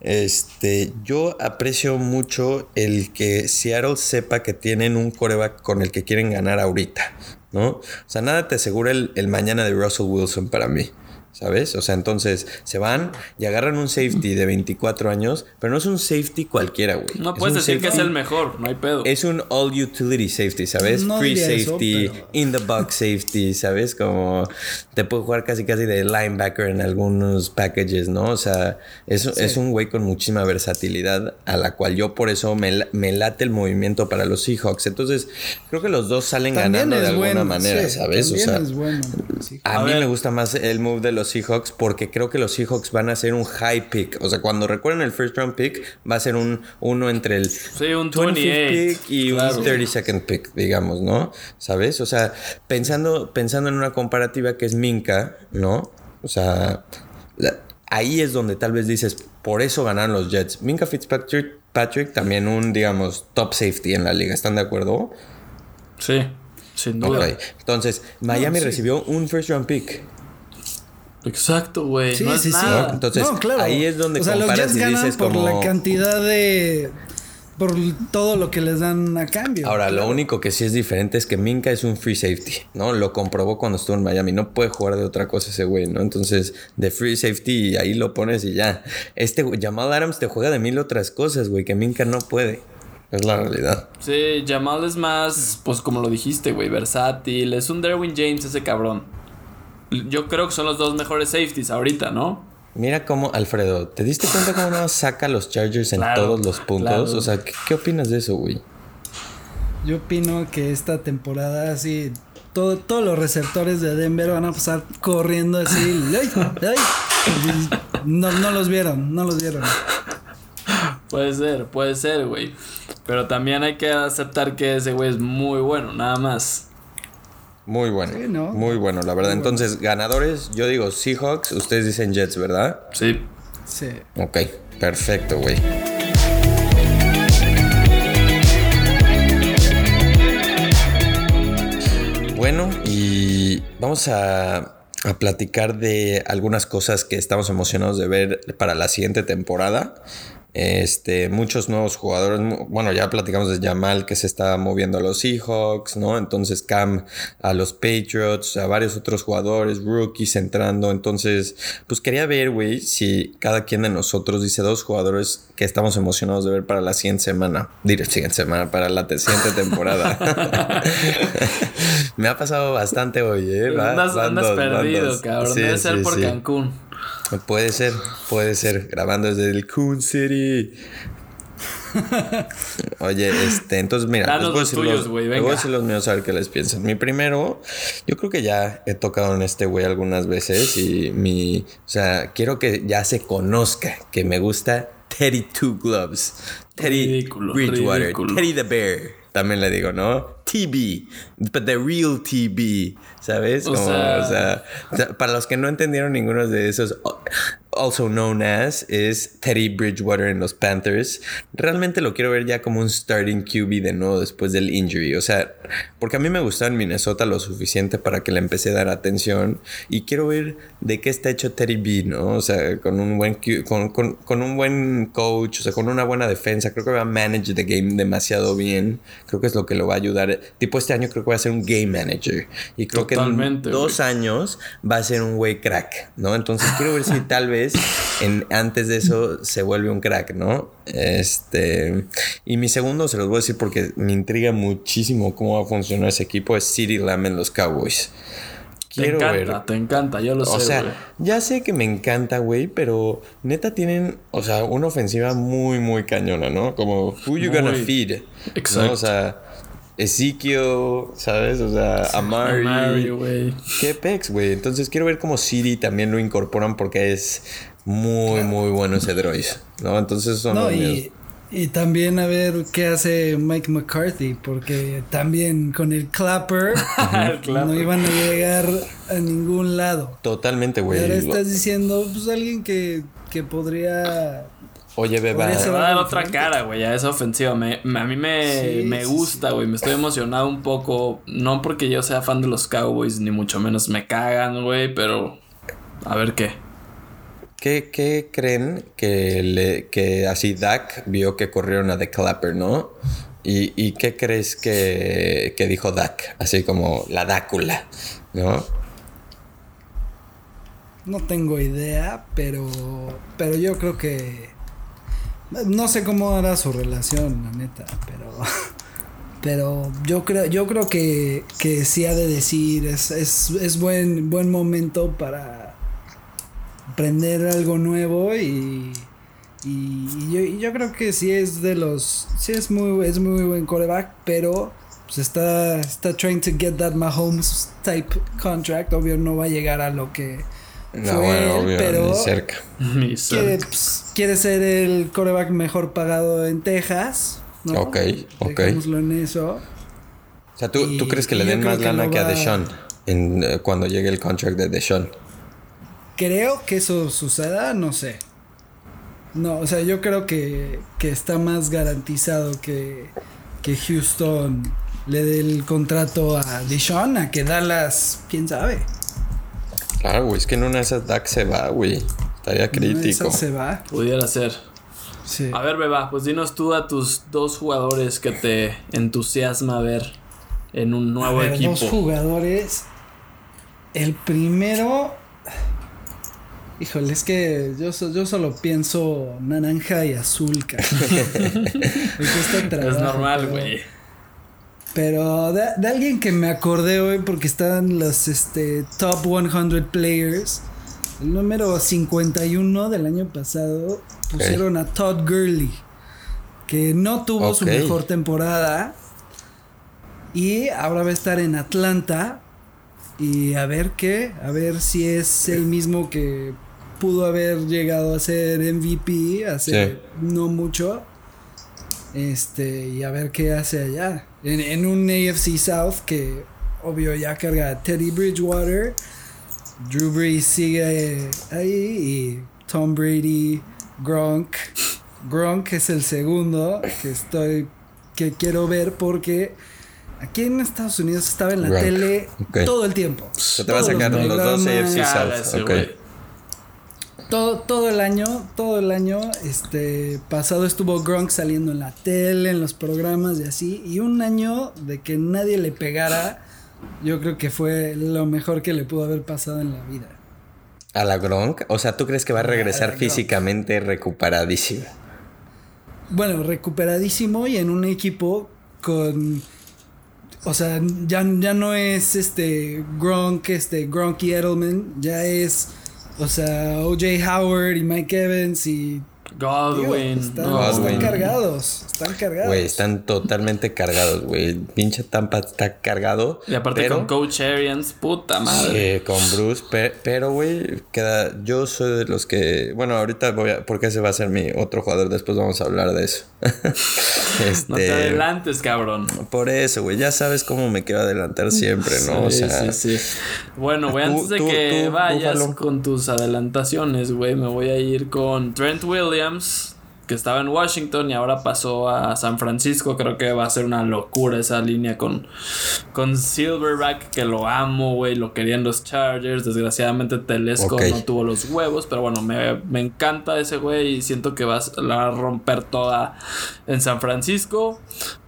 [0.00, 6.02] Este, yo aprecio mucho el que Seattle sepa que tienen un coreback con el que
[6.02, 7.12] quieren ganar ahorita,
[7.52, 7.68] ¿no?
[7.68, 10.90] O sea, nada te asegura el, el mañana de Russell Wilson para mí.
[11.32, 11.74] ¿Sabes?
[11.76, 15.86] O sea, entonces se van y agarran un safety de 24 años, pero no es
[15.86, 17.08] un safety cualquiera, güey.
[17.18, 19.02] No puedes decir que es el mejor, no hay pedo.
[19.06, 21.04] Es un all utility safety, ¿sabes?
[21.18, 23.94] Free safety, in the box safety, ¿sabes?
[23.94, 24.46] Como
[24.92, 28.24] te puede jugar casi casi de linebacker en algunos packages, ¿no?
[28.24, 32.54] O sea, es, es un güey con muchísima versatilidad a la cual yo por eso
[32.54, 34.86] me, me late el movimiento para los Seahawks.
[34.86, 35.28] Entonces,
[35.70, 38.30] creo que los dos salen ganando de alguna manera, ¿sabes?
[38.32, 38.56] O sea,
[39.64, 42.92] a, mí me gusta más el move de los Seahawks porque creo que los Seahawks
[42.92, 44.18] van a ser un high pick.
[44.20, 47.50] O sea, cuando recuerden el first round pick, va a ser un uno entre el
[47.50, 51.32] sí, un 28 pick y un 30 second pick, digamos, ¿no?
[51.58, 52.00] ¿Sabes?
[52.00, 52.32] O sea,
[52.66, 55.92] pensando, pensando en una comparativa que es Minka, ¿no?
[56.22, 56.84] O sea,
[57.86, 60.62] ahí es donde tal vez dices, por eso ganaron los Jets.
[60.62, 64.34] Minka Fitzpatrick Patrick, también un, digamos, top safety en la liga.
[64.34, 65.10] ¿Están de acuerdo?
[65.98, 66.22] Sí,
[66.74, 67.36] sin duda.
[67.58, 70.02] Entonces, Miami recibió un first round pick.
[71.24, 72.18] Exacto, güey.
[72.20, 72.90] no es nada.
[72.92, 73.26] Entonces,
[73.58, 76.90] ahí es donde o sea, los Jets ganan por la cantidad de
[77.58, 77.74] por
[78.10, 79.68] todo lo que les dan a cambio.
[79.68, 82.92] Ahora, lo único que sí es diferente es que Minka es un free safety, ¿no?
[82.92, 84.32] Lo comprobó cuando estuvo en Miami.
[84.32, 86.00] No puede jugar de otra cosa ese güey, ¿no?
[86.00, 88.82] Entonces, de free safety, ahí lo pones y ya.
[89.14, 92.60] Este Jamal Adams te juega de mil otras cosas, güey, que Minka no puede.
[93.12, 93.90] Es la realidad.
[94.00, 97.52] Sí, Jamal es más, pues como lo dijiste, güey, versátil.
[97.52, 99.04] Es un Derwin James ese cabrón.
[100.08, 102.44] Yo creo que son los dos mejores safeties ahorita, ¿no?
[102.74, 107.12] Mira cómo, Alfredo, ¿te diste cuenta cómo no saca los Chargers en todos los puntos?
[107.12, 108.62] O sea, ¿qué, opinas de eso, güey?
[109.84, 112.12] Yo opino que esta temporada así,
[112.54, 116.02] todo, todos los receptores de Denver van a pasar corriendo así.
[118.04, 119.62] No, no los vieron, no los vieron.
[121.08, 122.52] Puede ser, puede ser, güey.
[123.06, 126.71] Pero también hay que aceptar que ese güey es muy bueno, nada más.
[127.66, 128.52] Muy bueno.
[128.52, 129.32] Muy bueno, la verdad.
[129.32, 132.80] Entonces, ganadores, yo digo Seahawks, ustedes dicen Jets, ¿verdad?
[132.92, 133.24] Sí.
[133.64, 133.88] Sí.
[134.16, 134.38] Ok,
[134.80, 135.56] perfecto, güey.
[142.36, 144.56] Bueno, y vamos a,
[145.04, 149.94] a platicar de algunas cosas que estamos emocionados de ver para la siguiente temporada.
[150.54, 152.40] Este, muchos nuevos jugadores.
[152.68, 156.18] Bueno, ya platicamos de Jamal que se está moviendo a los Seahawks, ¿no?
[156.18, 157.06] Entonces Cam
[157.40, 160.90] a los Patriots, a varios otros jugadores, rookies entrando.
[160.90, 165.96] Entonces, pues quería ver, güey, si cada quien de nosotros dice dos jugadores que estamos
[165.96, 167.70] emocionados de ver para la siguiente semana.
[167.82, 170.18] Diré siguiente semana, para la siguiente temporada.
[172.16, 173.68] Me ha pasado bastante hoy, ¿eh?
[173.68, 175.54] andas, perdido, cabrón.
[175.54, 176.81] Debe ser por Cancún.
[177.46, 177.92] Puede ser,
[178.28, 178.88] puede ser.
[178.88, 180.72] Grabando desde el Coon City.
[183.00, 186.14] Oye, este, entonces mira, les voy, a decir los, voy a decir los míos a
[186.14, 186.82] ver qué les piensan.
[186.82, 187.60] Mi primero,
[188.06, 192.32] yo creo que ya he tocado en este güey algunas veces y mi, o sea,
[192.32, 196.34] quiero que ya se conozca que me gusta Teddy Two Gloves,
[196.74, 199.00] Teddy Bridgewater, Teddy the Bear,
[199.32, 200.42] también le digo, ¿no?
[200.44, 203.66] TB, but the real TB, ¿sabes?
[203.66, 204.62] o sea,
[205.18, 206.98] para los que no entendieron ninguno de esos,
[207.72, 211.22] also known as, es Teddy Bridgewater en los Panthers.
[211.54, 215.14] Realmente lo quiero ver ya como un starting QB de nuevo después del injury.
[215.14, 215.54] O sea,
[215.98, 218.88] porque a mí me gustó en Minnesota lo suficiente para que le empecé a dar
[218.88, 219.60] atención.
[219.88, 222.28] Y quiero ver de qué está hecho Teddy B, ¿no?
[222.28, 226.28] O sea, con un buen, con, con, un buen coach, o sea, con una buena
[226.28, 226.72] defensa.
[226.72, 229.00] Creo que va a manage the game demasiado bien.
[229.26, 230.40] Creo que es lo que lo va a ayudar.
[230.58, 232.46] Tipo, este año creo que va a ser un game manager.
[232.76, 234.58] Y creo que en dos años
[234.88, 236.34] va a ser un güey crack, ¿no?
[236.34, 237.61] Entonces quiero ver si tal vez
[238.20, 240.70] en, antes de eso se vuelve un crack, ¿no?
[240.86, 242.04] Este.
[242.44, 245.68] Y mi segundo se los voy a decir porque me intriga muchísimo cómo va a
[245.68, 246.56] funcionar ese equipo.
[246.56, 248.10] Es City Lamb en los Cowboys.
[248.94, 250.56] Quiero te encanta, te encanta, yo lo sé.
[250.56, 255.32] O sea, ya sé que me encanta, güey, pero neta tienen, o sea, una ofensiva
[255.32, 256.74] muy, muy cañona, ¿no?
[256.74, 258.20] Como, who you gonna feed?
[258.54, 258.92] Exacto.
[258.92, 259.40] O sea,
[259.96, 261.60] Ezekiel, ¿sabes?
[261.60, 262.62] O sea, Amari.
[262.62, 263.54] Amari, güey.
[263.80, 264.52] Qué pex, güey.
[264.52, 267.42] Entonces quiero ver cómo Siri también lo incorporan porque es
[267.84, 269.44] muy, muy bueno ese droid,
[269.82, 269.98] ¿no?
[269.98, 271.10] Entonces son no, y,
[271.50, 276.74] y, también a ver qué hace Mike McCarthy, porque también con el clapper,
[277.48, 278.66] no iban a llegar
[279.10, 280.18] a ningún lado.
[280.22, 281.00] Totalmente, güey.
[281.00, 284.46] Ahora estás diciendo, pues alguien que, que podría
[284.94, 285.52] Oye, beba.
[285.54, 287.54] Se va a dar otra cara, güey, a esa ofensiva.
[287.54, 289.66] Me, a mí me, me gusta, güey.
[289.66, 291.22] Me estoy emocionado un poco.
[291.26, 295.38] No porque yo sea fan de los Cowboys, ni mucho menos me cagan, güey, pero
[296.04, 296.52] a ver qué.
[297.56, 302.90] ¿Qué, qué creen que, le, que así Dak vio que corrieron a The Clapper, no?
[303.44, 306.36] ¿Y, y qué crees que, que dijo Dak?
[306.38, 307.86] Así como la Dácula,
[308.34, 308.64] ¿no?
[311.06, 312.68] No tengo idea, pero,
[313.38, 314.50] pero yo creo que
[315.66, 318.32] no sé cómo hará su relación, la neta, pero.
[319.42, 324.30] Pero yo creo, yo creo que, que sí ha de decir, es, es, es buen,
[324.30, 325.74] buen momento para
[326.88, 328.92] aprender algo nuevo y,
[329.64, 334.12] y, yo, creo que sí es de los, sí es muy, es muy buen coreback,
[334.24, 334.72] pero
[335.06, 339.80] pues está, está trying to get that Mahomes type contract, obvio no va a llegar
[339.80, 340.44] a lo que
[340.92, 342.56] no, bueno, pero ni cerca.
[342.78, 347.40] Pues, quiere, ser el coreback mejor pagado en Texas.
[347.64, 347.80] ¿no?
[347.80, 347.96] Ok,
[348.40, 348.60] ok.
[348.60, 349.60] en eso.
[350.54, 352.66] O sea, ¿tú, ¿tú crees que le den más lana que, a Deshaun
[353.06, 355.08] en, eh, cuando llegue el contract de Deshaun?
[356.16, 358.18] Creo que eso suceda, no sé.
[359.34, 363.06] No, o sea, yo creo que, que está más garantizado que,
[363.62, 364.62] que Houston
[365.06, 368.80] le dé el contrato a Deshaun a que Dallas, quién sabe.
[370.02, 372.02] Claro, güey, es que en una de esas DAC se va, güey.
[372.36, 373.30] Estaría crítico.
[373.30, 373.84] se va.
[373.88, 374.52] Pudiera ser.
[375.52, 380.12] A ver, Beba, pues dinos tú a tus dos jugadores que te entusiasma ver
[380.72, 381.70] en un nuevo a ver, equipo.
[381.70, 382.84] Dos jugadores.
[383.94, 385.14] El primero.
[386.80, 390.82] Híjole, es que yo, yo solo pienso naranja y azul, cara.
[392.18, 393.76] es normal, güey.
[393.76, 394.01] Pero
[394.94, 400.60] de, alguien que me acordé hoy porque están los este, top 100 players.
[401.20, 405.70] El número 51 del año pasado pusieron a Todd Gurley,
[406.66, 408.94] que no tuvo su mejor temporada.
[410.34, 412.40] Y ahora va a estar en Atlanta.
[413.18, 416.54] Y a ver qué, a ver si es el mismo que
[416.98, 421.02] pudo haber llegado a ser MVP hace no mucho.
[422.14, 424.26] Este, y a ver qué hace allá.
[424.44, 426.44] En, un AFC South que
[426.82, 428.94] obvio ya carga Teddy Bridgewater.
[429.90, 433.60] Drew Brees sigue ahí y Tom Brady,
[434.02, 434.56] Gronk.
[435.30, 437.68] Gronk es el segundo que estoy
[438.14, 439.54] que quiero ver porque
[440.20, 442.28] aquí en Estados Unidos estaba en la tele
[442.64, 443.28] todo el tiempo.
[443.32, 446.01] Se te va a sacar los, dos AFC South.
[447.32, 452.50] Todo, todo el año, todo el año, este pasado estuvo Gronk saliendo en la tele,
[452.50, 456.44] en los programas y así, y un año de que nadie le pegara,
[457.02, 460.08] yo creo que fue lo mejor que le pudo haber pasado en la vida.
[460.92, 461.62] ¿A la Gronk?
[461.68, 464.84] O sea, ¿tú crees que va a regresar físicamente recuperadísimo?
[466.10, 468.50] Bueno, recuperadísimo y en un equipo
[468.82, 469.40] con
[470.44, 475.68] o sea, ya, ya no es este Gronk, este Gronk y Edelman, ya es
[476.18, 479.02] o sea, OJ Howard y Mike Evans y
[479.38, 480.18] Godwin.
[480.18, 481.84] están, cargados.
[481.92, 482.48] Están cargados.
[482.48, 484.54] Güey, están totalmente cargados, güey.
[484.54, 486.40] Pinche Tampa está cargado.
[486.46, 488.98] Y aparte con Coach Arians, puta madre.
[488.98, 489.64] Sí, con Bruce.
[490.02, 491.32] pero, güey, queda.
[491.44, 492.72] Yo soy de los que.
[492.74, 493.66] Bueno, ahorita voy a.
[493.66, 495.08] Porque ese va a ser mi otro jugador.
[495.08, 496.24] Después vamos a hablar de eso.
[496.42, 499.06] este, no te adelantes, cabrón.
[499.30, 499.96] Por eso, güey.
[499.96, 502.30] Ya sabes cómo me quiero adelantar siempre, ¿no?
[502.30, 503.18] Sí, o sea, sí, sí.
[503.56, 508.54] Bueno, güey, antes de que vayas con tus adelantaciones, güey, me voy a ir con
[508.54, 509.21] Trent Williams
[510.06, 512.96] que estaba en Washington y ahora pasó a San Francisco.
[512.96, 515.26] Creo que va a ser una locura esa línea con,
[515.92, 518.16] con Silverback, que lo amo, güey.
[518.16, 519.44] Lo querían los Chargers.
[519.44, 524.34] Desgraciadamente Telesco no tuvo los huevos, pero bueno, me, me encanta ese güey y siento
[524.34, 526.18] que va a romper toda
[526.66, 527.80] en San Francisco.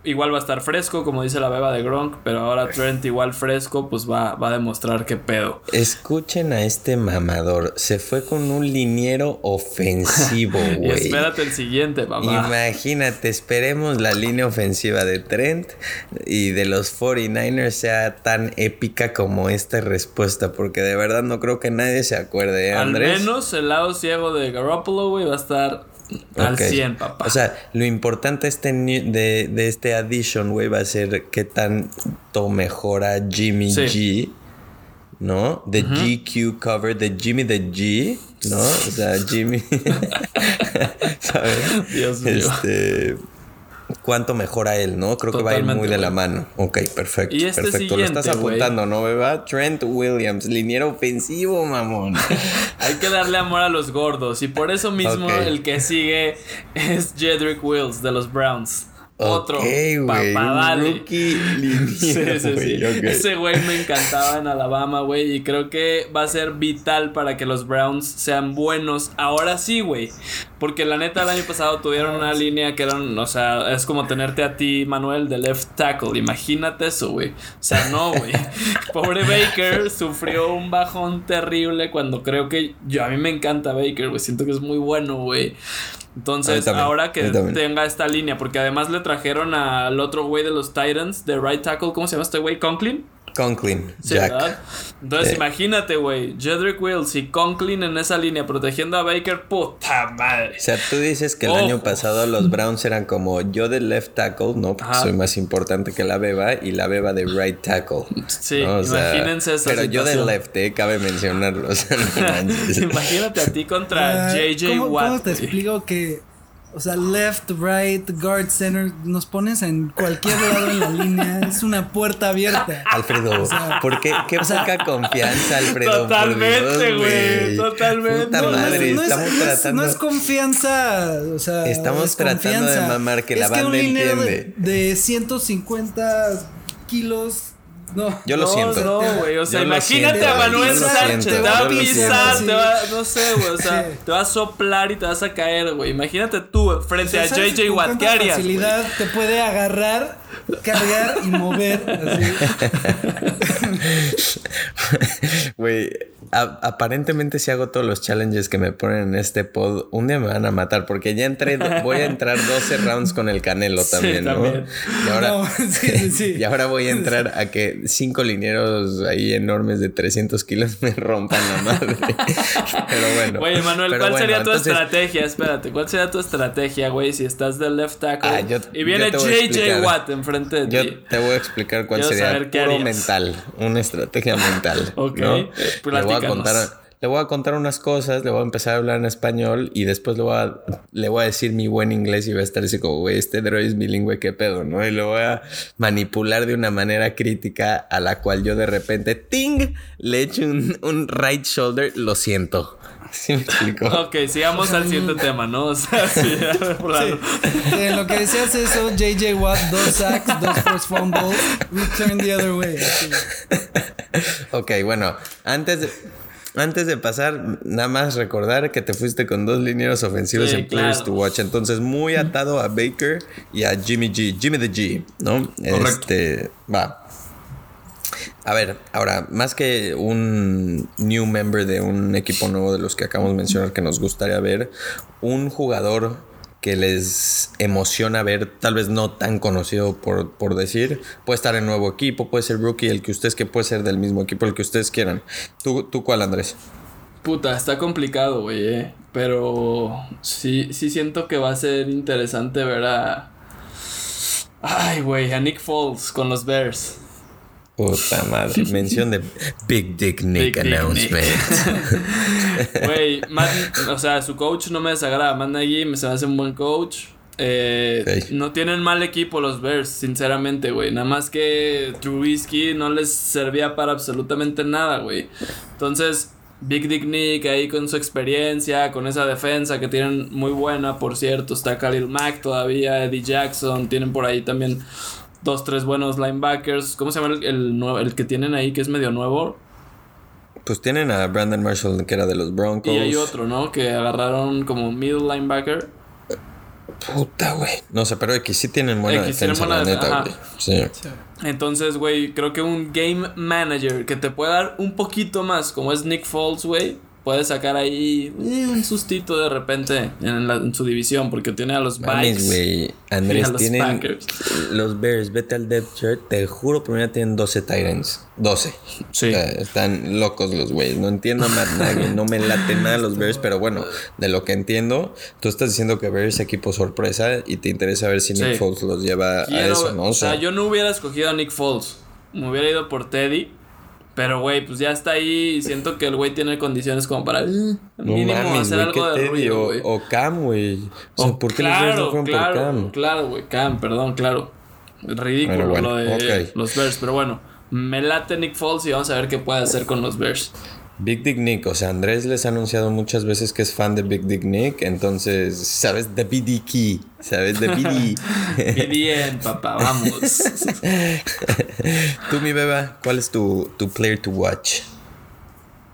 [0.04, 3.32] Igual va a estar fresco, como dice la beba de Gronk, pero ahora Trent igual
[3.32, 5.62] fresco, pues va, va a demostrar qué pedo.
[5.72, 7.72] Escuchen a este mamador.
[7.76, 11.06] Se fue con un liniero ofensivo, güey.
[11.06, 12.46] espérate el siguiente, mamá.
[12.46, 15.68] Imagínate, esperemos la línea ofensiva de Trent
[16.26, 21.60] y de los 49ers sea tan épica como esta respuesta, porque de verdad no creo
[21.60, 23.20] que nadie se acuerde, ¿eh, Andrés?
[23.20, 25.93] Al menos el lado ciego de Garoppolo, güey, va a estar
[26.36, 27.26] al 100, papá.
[27.26, 32.48] O sea, lo importante este de, de este addition, güey, va a ser qué tanto
[32.48, 34.30] mejora Jimmy G.
[35.20, 35.62] ¿No?
[35.70, 38.18] The GQ cover de Jimmy the G,
[38.50, 38.58] ¿no?
[38.58, 39.58] O sea, Jimmy.
[41.20, 41.92] ¿Sabes?
[41.94, 42.34] Dios mío.
[42.34, 43.16] Este
[44.02, 45.16] cuánto mejora él, ¿no?
[45.18, 46.46] Creo que va a ir muy de la mano.
[46.56, 47.34] Ok, perfecto.
[47.34, 47.96] Y este perfecto.
[47.96, 49.44] Lo estás apuntando, ¿no, beba?
[49.44, 52.14] Trent Williams, liniero ofensivo, mamón.
[52.78, 54.42] Hay que darle amor a los gordos.
[54.42, 56.36] Y por eso mismo el que sigue
[56.74, 58.86] es Jedrick Wills de los Browns.
[59.16, 59.60] Otro
[60.06, 61.04] papadale.
[61.08, 61.38] sí,
[61.98, 62.78] sí, sí.
[62.82, 65.36] Ese güey me encantaba en Alabama, güey.
[65.36, 69.12] Y creo que va a ser vital para que los Browns sean buenos.
[69.16, 70.10] Ahora sí, güey.
[70.58, 74.08] Porque la neta, el año pasado tuvieron una línea que eran, o sea, es como
[74.08, 76.18] tenerte a ti, Manuel, de left tackle.
[76.18, 77.28] Imagínate eso, güey.
[77.30, 78.32] O sea, no, güey.
[78.92, 84.08] Pobre Baker sufrió un bajón terrible cuando creo que yo, a mí me encanta Baker,
[84.08, 84.18] güey.
[84.18, 85.54] Siento que es muy bueno, güey.
[86.16, 90.72] Entonces, ahora que tenga esta línea, porque además le trajeron al otro güey de los
[90.72, 92.58] Titans, de right tackle, ¿cómo se llama este güey?
[92.58, 93.04] Conklin.
[93.34, 94.58] Conklin, Jack.
[95.02, 100.56] Entonces, imagínate, güey, Jedrick Wills y Conklin en esa línea protegiendo a Baker, puta madre.
[100.56, 104.14] O sea, tú dices que el año pasado los Browns eran como yo de left
[104.14, 104.76] tackle, ¿no?
[104.76, 108.04] Porque soy más importante que la beba y la beba de right tackle.
[108.26, 111.68] Sí, imagínense esa Pero yo de left, eh, cabe mencionarlo.
[111.68, 111.96] O sea,
[112.82, 115.06] imagínate a ti contra JJ Watt.
[115.06, 116.22] ¿Cómo te explico que
[116.74, 121.40] o sea, left, right, guard, center, nos pones en cualquier lado en la línea.
[121.48, 122.82] Es una puerta abierta.
[122.90, 123.48] Alfredo,
[123.80, 124.12] ¿por qué?
[124.28, 126.02] Qué poca confianza, Alfredo.
[126.02, 127.56] Totalmente, güey.
[127.56, 128.26] Totalmente.
[128.26, 129.82] Puta madre, no, estamos es, tratando.
[129.82, 131.12] No es confianza.
[131.34, 134.52] O sea, estamos tratando de mamar que la banda entiende.
[134.56, 136.40] De, de 150
[136.88, 137.53] kilos
[137.94, 138.20] No.
[138.26, 138.80] Yo lo siento.
[138.84, 139.38] No, güey.
[139.38, 141.24] O sea, imagínate a Manuel Sánchez.
[141.26, 143.48] Te va a pisar, te va, no sé, güey.
[143.48, 145.90] O sea, te va a soplar y te vas a caer, güey.
[145.90, 147.98] Imagínate tú frente a JJ Watt.
[147.98, 148.36] ¿Qué harías?
[148.36, 150.18] facilidad te puede agarrar,
[150.62, 151.80] cargar y mover.
[155.56, 155.90] Güey,
[156.30, 160.26] aparentemente si hago todos los challenges que me ponen en este pod, un día me
[160.26, 164.24] van a matar porque ya entré, voy a entrar 12 rounds con el Canelo también,
[164.24, 164.46] ¿no?
[164.46, 165.48] Y ahora,
[166.18, 170.90] y ahora voy a entrar a que cinco linieros ahí enormes de 300 kilos me
[170.90, 171.96] rompan la madre.
[172.88, 173.40] Pero bueno.
[173.40, 175.24] Oye, Manuel, ¿cuál sería tu estrategia?
[175.24, 177.12] Espérate, ¿cuál sería tu estrategia, güey?
[177.12, 178.40] Si estás del left tackle ah,
[178.72, 180.76] y viene JJ Watt enfrente de ti.
[180.76, 184.92] Yo te voy a explicar cuál sería puro mental, una estrategia mental.
[184.96, 185.48] ok, ¿no?
[187.04, 189.84] Le voy a contar unas cosas, le voy a empezar a hablar en español y
[189.84, 190.54] después le voy a,
[190.90, 193.42] le voy a decir mi buen inglés y va a estar así como, güey, este
[193.42, 194.82] droid es bilingüe, qué pedo, ¿no?
[194.86, 195.42] Y lo voy a
[195.76, 200.78] manipular de una manera crítica a la cual yo de repente, ting, le echo un,
[200.80, 202.78] un right shoulder, lo siento.
[203.10, 203.86] ¿Sí me explico?
[204.06, 205.66] Ok, sigamos al siguiente tema, ¿no?
[205.74, 206.38] O sea, sí,
[207.74, 211.36] En lo que decías eso, JJ Watt, dos sacks, dos first fumbles,
[211.70, 212.78] we turn the other way.
[214.52, 215.90] Ok, bueno, antes de
[216.56, 221.02] antes de pasar, nada más recordar que te fuiste con dos linieros ofensivos en Players
[221.02, 221.40] to Watch.
[221.40, 223.18] Entonces, muy atado a Baker
[223.52, 224.38] y a Jimmy G.
[224.38, 225.52] Jimmy the G, ¿no?
[225.62, 227.06] Este, va.
[228.44, 233.04] A ver, ahora, más que un new member de un equipo nuevo de los que
[233.04, 234.70] acabamos de mencionar que nos gustaría ver,
[235.22, 236.18] un jugador
[236.64, 241.66] que les emociona ver, tal vez no tan conocido por, por, decir, puede estar en
[241.66, 244.54] nuevo equipo, puede ser rookie, el que ustedes que puede ser del mismo equipo, el
[244.54, 245.22] que ustedes quieran.
[245.62, 246.56] ¿Tú, tú cuál, Andrés?
[247.22, 248.94] Puta, está complicado, güey, eh.
[249.12, 253.30] Pero sí, sí siento que va a ser interesante ver a...
[254.62, 256.96] Ay, güey, a Nick Foles con los Bears.
[257.76, 259.20] Puta madre, mención de
[259.66, 261.24] Big Dick Nick announcement.
[262.84, 263.20] Güey,
[263.88, 265.34] o sea, su coach no me desagrada.
[265.34, 267.06] Matt Nagy me se hace un buen coach.
[267.36, 270.92] Eh, no tienen mal equipo los Bears, sinceramente, güey.
[270.92, 275.28] Nada más que Trubisky no les servía para absolutamente nada, güey.
[275.72, 280.98] Entonces, Big Dick Nick ahí con su experiencia, con esa defensa que tienen muy buena,
[280.98, 281.54] por cierto.
[281.54, 283.88] Está Khalil Mack todavía, Eddie Jackson.
[283.88, 284.80] Tienen por ahí también
[285.44, 286.96] dos, tres buenos linebackers.
[286.96, 289.56] ¿Cómo se llama el, el, que tienen ahí que es medio nuevo?
[290.64, 292.92] Pues tienen a Brandon Marshall, que era de los Broncos.
[292.92, 293.70] Y hay otro, ¿no?
[293.70, 295.90] Que agarraron como middle linebacker.
[297.06, 297.82] Puta, güey.
[297.90, 300.34] No sé, pero X sí tienen buena defensa, la neta, güey.
[300.58, 300.82] Sí.
[301.42, 305.92] Entonces, güey, creo que un game manager que te pueda dar un poquito más, como
[305.92, 311.30] es Nick Foles, güey, puede sacar ahí eh, un sustito de repente en, su división
[311.30, 312.46] porque tiene a los Vikes.
[312.46, 312.94] güey.
[313.10, 314.18] Andrés, los tienen
[314.70, 318.26] los Bears, vete al depth chart, te juro, primero tienen 12 Titans.
[318.36, 318.74] 12.
[319.12, 319.32] Sí.
[319.32, 320.98] están locos los güeyes.
[320.98, 321.68] No entiendo a Matt
[322.14, 323.84] no me late nada los Bears, pero bueno,
[324.18, 328.08] de lo que entiendo, tú estás diciendo que Bears es equipo sorpresa y te interesa
[328.08, 330.04] ver si Nick Foles los lleva a eso, ¿no?
[330.04, 331.96] O sea, yo no hubiera escogido a Nick Foles.
[332.34, 333.50] Me hubiera ido por Teddy
[334.14, 337.42] pero, güey, pues ya está ahí y siento que el güey tiene condiciones como para
[337.42, 339.80] mm, mínimo hacer algo de ruido, güey.
[339.82, 340.78] O, Cam, güey.
[341.16, 342.90] O sea, ¿por qué claro, no claro, por Cam?
[342.90, 344.52] Claro, güey, Cam, perdón, claro.
[345.02, 347.40] Ridículo lo de los Bears, pero bueno.
[347.70, 350.52] Me late Nick Foles y vamos a ver qué puede hacer con los Bears.
[350.98, 354.02] Big Dick Nick, o sea, Andrés les ha anunciado muchas veces que es fan de
[354.02, 356.14] Big Dick Nick, entonces, ¿sabes?
[356.14, 357.58] De BD Key, ¿sabes?
[357.58, 358.88] De BD.
[358.88, 360.42] bien, papá, vamos.
[362.30, 364.82] Tú, mi beba, ¿cuál es tu, tu player to watch?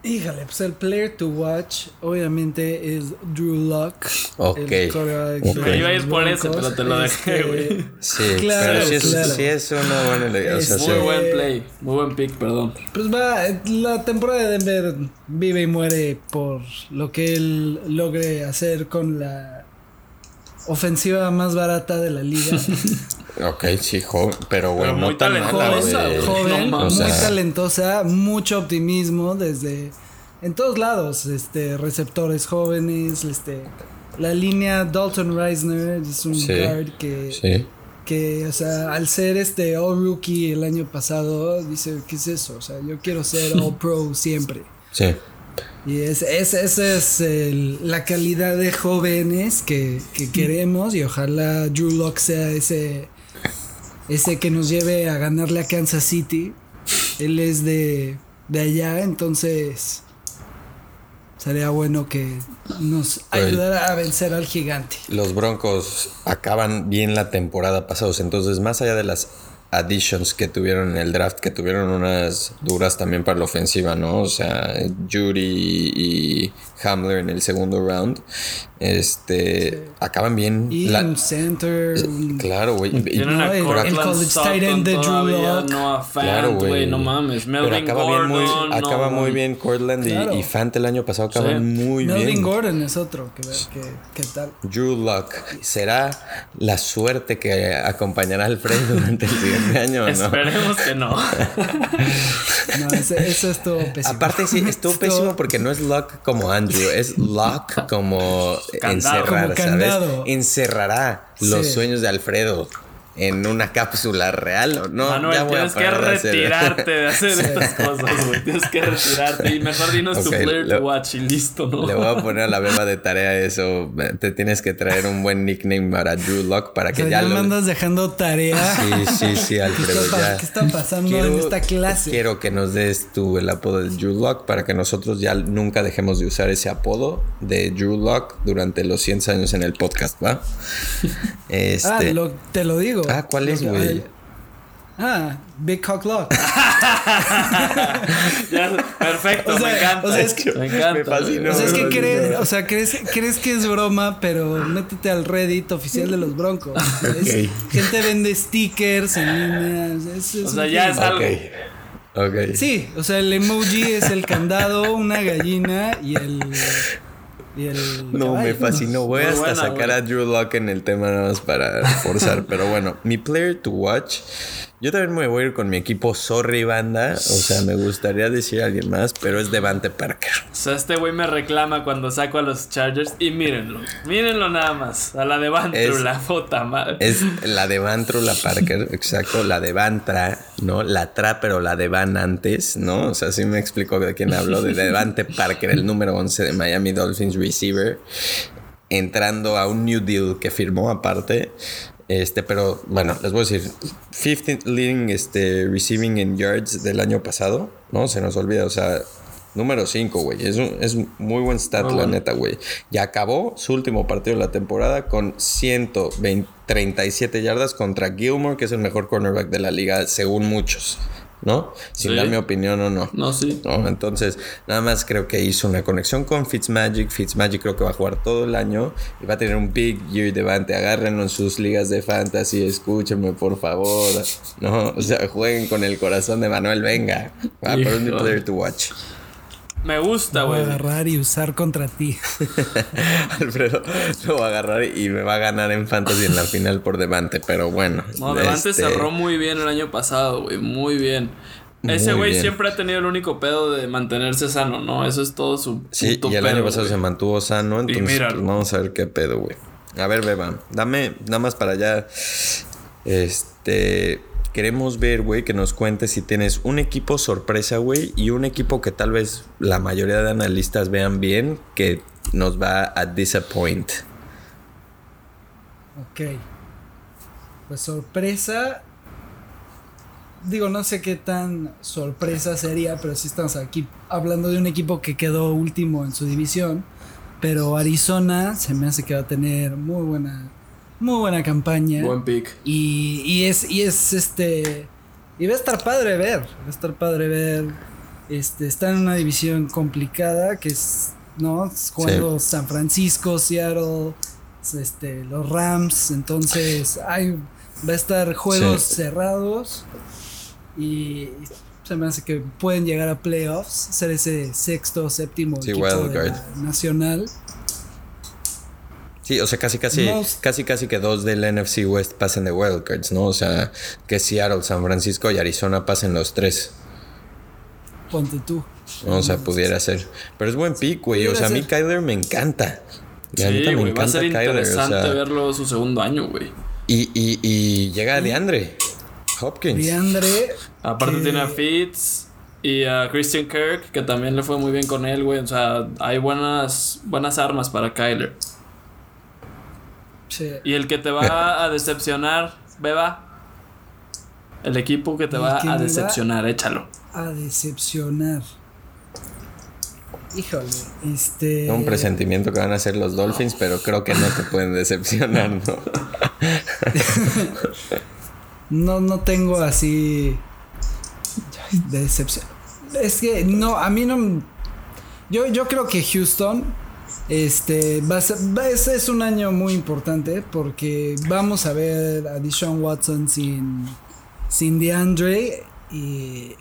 [0.03, 4.07] Híjole, pues el player to watch obviamente es Drew Lock.
[4.39, 4.59] Ok.
[4.59, 4.89] okay.
[4.89, 7.87] iba a ir por eso, pero te lo dejé, este, güey.
[8.01, 10.57] Sí, claro, pero sí es, sí es una buena idea.
[10.57, 12.73] O sea, muy buen play, muy buen pick, perdón.
[12.95, 14.95] Pues va, la temporada de Denver
[15.27, 19.67] vive y muere por lo que él logre hacer con la
[20.67, 22.57] ofensiva más barata de la liga.
[23.45, 29.91] Ok, sí, joven, pero bueno, muy talentosa, joven, muy talentosa, mucho optimismo desde
[30.43, 33.63] en todos lados, este receptores jóvenes, este
[34.19, 37.67] la línea Dalton Reisner es un guard que
[38.05, 42.57] que o sea, al ser este all rookie el año pasado dice, ¿qué es eso?
[42.57, 44.63] O sea, yo quiero ser all pro siempre.
[44.93, 45.15] Sí.
[45.87, 52.19] Y esa es, es la calidad de jóvenes que, que, queremos y ojalá Drew Lock
[52.19, 53.09] sea ese
[54.11, 56.53] ese que nos lleve a ganarle a Kansas City.
[57.21, 60.03] Él es de, de allá, entonces
[61.39, 62.39] sería bueno que
[62.81, 64.97] nos ayudara a vencer al gigante.
[65.09, 69.29] Los Broncos acaban bien la temporada pasada, entonces más allá de las
[69.71, 74.23] additions que tuvieron en el draft, que tuvieron unas duras también para la ofensiva, ¿no?
[74.23, 74.75] O sea,
[75.11, 76.53] Judy y
[76.83, 78.21] Hamler en el segundo round.
[78.81, 80.69] Este, acaban bien.
[80.71, 81.97] Y un center.
[82.39, 82.97] Claro, güey.
[82.97, 85.71] A el, college tight end de Drew Lock.
[85.71, 86.87] No, claro, güey.
[86.87, 87.47] No mames.
[87.47, 88.33] Melvin acaba Gordon.
[88.33, 92.19] Bien muy, acaba muy bien Cortland y, y, Fant el año pasado acaban muy bien.
[92.19, 93.31] Melvin Gordon es otro.
[93.35, 94.51] Que, que, ¿Qué tal?
[94.63, 95.35] Drew Lock.
[95.61, 96.11] ¿Será
[96.59, 100.09] la suerte que acompañará al Fred durante el siguiente año no?
[100.09, 101.11] Esperemos que no.
[102.79, 104.15] no, eso, eso estuvo pésimo.
[104.15, 109.95] Aparte, sí, estuvo pésimo porque no es Lock como Andrew, es Lock como encerrar, ¿sabes?
[110.27, 112.69] Encerrará los sueños de Alfredo
[113.21, 115.11] en una cápsula real o no.
[115.11, 118.43] Manuel, ya voy tienes que retirarte de hacer, estas cosas, güey.
[118.43, 121.87] Tienes que retirarte y mejor dinos tu player to watch y listo, ¿no?
[121.87, 123.93] Le voy a poner a la beba de tarea eso.
[124.19, 127.29] Te tienes que traer un buen nickname para Drew Lock para que ya, ya lo...
[127.35, 128.57] me andas dejando tarea.
[128.77, 130.01] Sí, sí, sí, Alfredo.
[130.01, 132.11] ¿Qué está, ¿Qué está pasando en esta clase?
[132.11, 135.83] Quiero que nos des tú el apodo de Drew Lock para que nosotros ya nunca
[135.83, 140.23] dejemos de usar ese apodo de Drew Lock durante los 100 años en el podcast,
[140.25, 140.41] ¿va?
[141.51, 141.89] Este...
[141.89, 143.03] Ah, lo, te lo digo.
[143.11, 144.03] Ah, ¿cuál es, güey?
[145.03, 146.29] Ah, Big Cock Lock.
[148.99, 150.07] perfecto, me encanta.
[150.07, 151.19] O sea, es que, me encanta.
[151.21, 155.25] o sea, es que crees, o sea, crees, crees que es broma, pero métete al
[155.25, 156.75] Reddit oficial de los Broncos.
[157.71, 159.97] gente vende stickers en línea.
[160.45, 161.25] o sea, ya es algo.
[162.13, 162.55] Okay.
[162.57, 166.41] Sí, o sea, el emoji es el candado, una gallina y el
[168.13, 169.07] no, me fascinó.
[169.07, 172.45] Voy hasta sacar a Drew Lock en el tema nada más para forzar.
[172.47, 174.19] pero bueno, mi player to watch
[174.83, 177.13] yo también me voy a ir con mi equipo Sorry Banda.
[177.15, 180.33] O sea, me gustaría decir a alguien más, pero es Devante Parker.
[180.51, 183.15] O sea, este güey me reclama cuando saco a los Chargers.
[183.19, 185.15] Y mírenlo, mírenlo nada más.
[185.15, 186.97] A la Devantrula, puta madre.
[187.01, 189.45] Es la Devantrula Parker, exacto.
[189.45, 190.83] La Devantra, ¿no?
[190.83, 193.09] La Tra, pero la Devan antes, ¿no?
[193.09, 194.63] O sea, sí me explicó de quién habló.
[194.63, 197.99] De Devante Parker, el número 11 de Miami Dolphins receiver.
[198.89, 201.53] Entrando a un New Deal que firmó aparte.
[202.11, 203.71] Este, pero bueno, les voy a decir,
[204.11, 208.09] 15th leading este, receiving in yards del año pasado, ¿no?
[208.09, 208.99] Se nos olvida, o sea,
[209.55, 210.45] número 5, güey.
[210.45, 212.59] Es, un, es muy buen stat, la neta, güey.
[212.91, 218.73] Y acabó su último partido de la temporada con 137 yardas contra Gilmore, que es
[218.73, 220.99] el mejor cornerback de la liga, según muchos.
[221.43, 221.73] ¿No?
[221.93, 223.11] Sin dar mi opinión o no.
[223.13, 223.61] No, sí.
[223.65, 223.87] ¿no?
[223.89, 227.11] Entonces, nada más creo que hizo una conexión con Fitzmagic.
[227.11, 230.05] Fitzmagic creo que va a jugar todo el año y va a tener un big
[230.11, 230.75] year devante.
[230.75, 234.25] Agárrenlo en sus ligas de fantasy, escúchenme por favor,
[234.61, 234.91] ¿no?
[234.97, 237.33] O sea, jueguen con el corazón de Manuel, venga.
[237.65, 238.91] Va, es mi player to watch.
[239.85, 240.61] Me gusta, güey.
[240.61, 242.19] Lo voy a agarrar y usar contra ti.
[243.41, 243.83] Alfredo
[244.27, 246.99] lo va a agarrar y me va a ganar en Fantasy en la final por
[246.99, 248.05] Devante, pero bueno.
[248.19, 250.59] No, Devante este cerró muy bien el año pasado, güey.
[250.59, 251.31] Muy bien.
[251.83, 255.07] Ese güey siempre ha tenido el único pedo de mantenerse sano, ¿no?
[255.07, 255.83] Eso es todo su.
[255.91, 259.39] Sí, y el año pasado se mantuvo sano, entonces pues, vamos a ver qué pedo,
[259.39, 259.57] güey.
[259.97, 262.07] A ver, Beba, dame nada más para allá.
[263.07, 264.21] Este
[264.53, 268.81] queremos ver, güey, que nos cuentes si tienes un equipo sorpresa, güey, y un equipo
[268.81, 273.91] que tal vez la mayoría de analistas vean bien, que nos va a disappoint.
[276.11, 276.21] Ok.
[277.69, 278.83] Pues sorpresa.
[280.45, 285.03] Digo, no sé qué tan sorpresa sería, pero sí estamos aquí hablando de un equipo
[285.03, 286.85] que quedó último en su división.
[287.41, 290.51] Pero Arizona se me hace que va a tener muy buena
[291.01, 292.05] muy buena campaña.
[292.05, 292.55] Buen pick.
[292.65, 294.87] Y, y, es, y es este.
[295.39, 296.41] Y va a estar padre ver.
[296.43, 297.65] Va a estar padre ver.
[298.29, 301.13] Este, está en una división complicada que es.
[301.39, 301.71] ¿No?
[301.95, 304.13] Jugando San Francisco, Seattle,
[304.79, 306.11] este, los Rams.
[306.11, 307.33] Entonces, hay,
[307.89, 309.87] va a estar juegos cerrados.
[310.77, 311.31] Y
[311.91, 315.87] se me hace que pueden llegar a playoffs, ser ese sexto, séptimo equipo
[316.57, 317.27] nacional.
[319.31, 320.11] Sí, o sea, casi, casi,
[320.41, 323.27] casi, casi que dos del NFC West pasen de wildcards, ¿no?
[323.27, 323.71] O sea,
[324.09, 326.73] que Seattle, San Francisco y Arizona pasen los tres.
[328.11, 328.65] Ponte tú.
[329.07, 330.05] o sea, pudiera ser.
[330.37, 331.29] Pero es buen pick, güey.
[331.29, 332.83] O sea, a mí Kyler me encanta.
[333.37, 336.51] Sí, me va a ser interesante verlo su segundo año, güey.
[336.89, 338.77] Y, y, y llega DeAndre
[339.41, 339.87] Hopkins.
[339.87, 340.57] DeAndre.
[340.83, 342.27] Aparte tiene a Fitz.
[342.63, 345.39] Y a Christian Kirk, que también le fue muy bien con él, güey.
[345.39, 348.35] O sea, hay buenas, buenas armas para Kyler.
[350.65, 353.27] Y el que te va a decepcionar, Beba.
[354.63, 356.87] El equipo que te va a decepcionar, échalo.
[357.15, 358.43] A decepcionar.
[360.37, 360.69] Híjole,
[361.13, 361.71] este.
[361.71, 365.51] Un presentimiento que van a ser los Dolphins, pero creo que no te pueden decepcionar,
[365.51, 365.77] ¿no?
[368.71, 370.39] no, no tengo así
[371.91, 372.45] decepción.
[373.01, 374.43] Es que no, a mí no.
[375.31, 376.65] Yo, yo creo que Houston
[377.31, 378.39] este va a ser,
[378.95, 383.87] es, un año muy importante porque vamos a ver a Deshaun Watson sin,
[384.49, 385.63] sin DeAndre
[385.93, 386.57] y,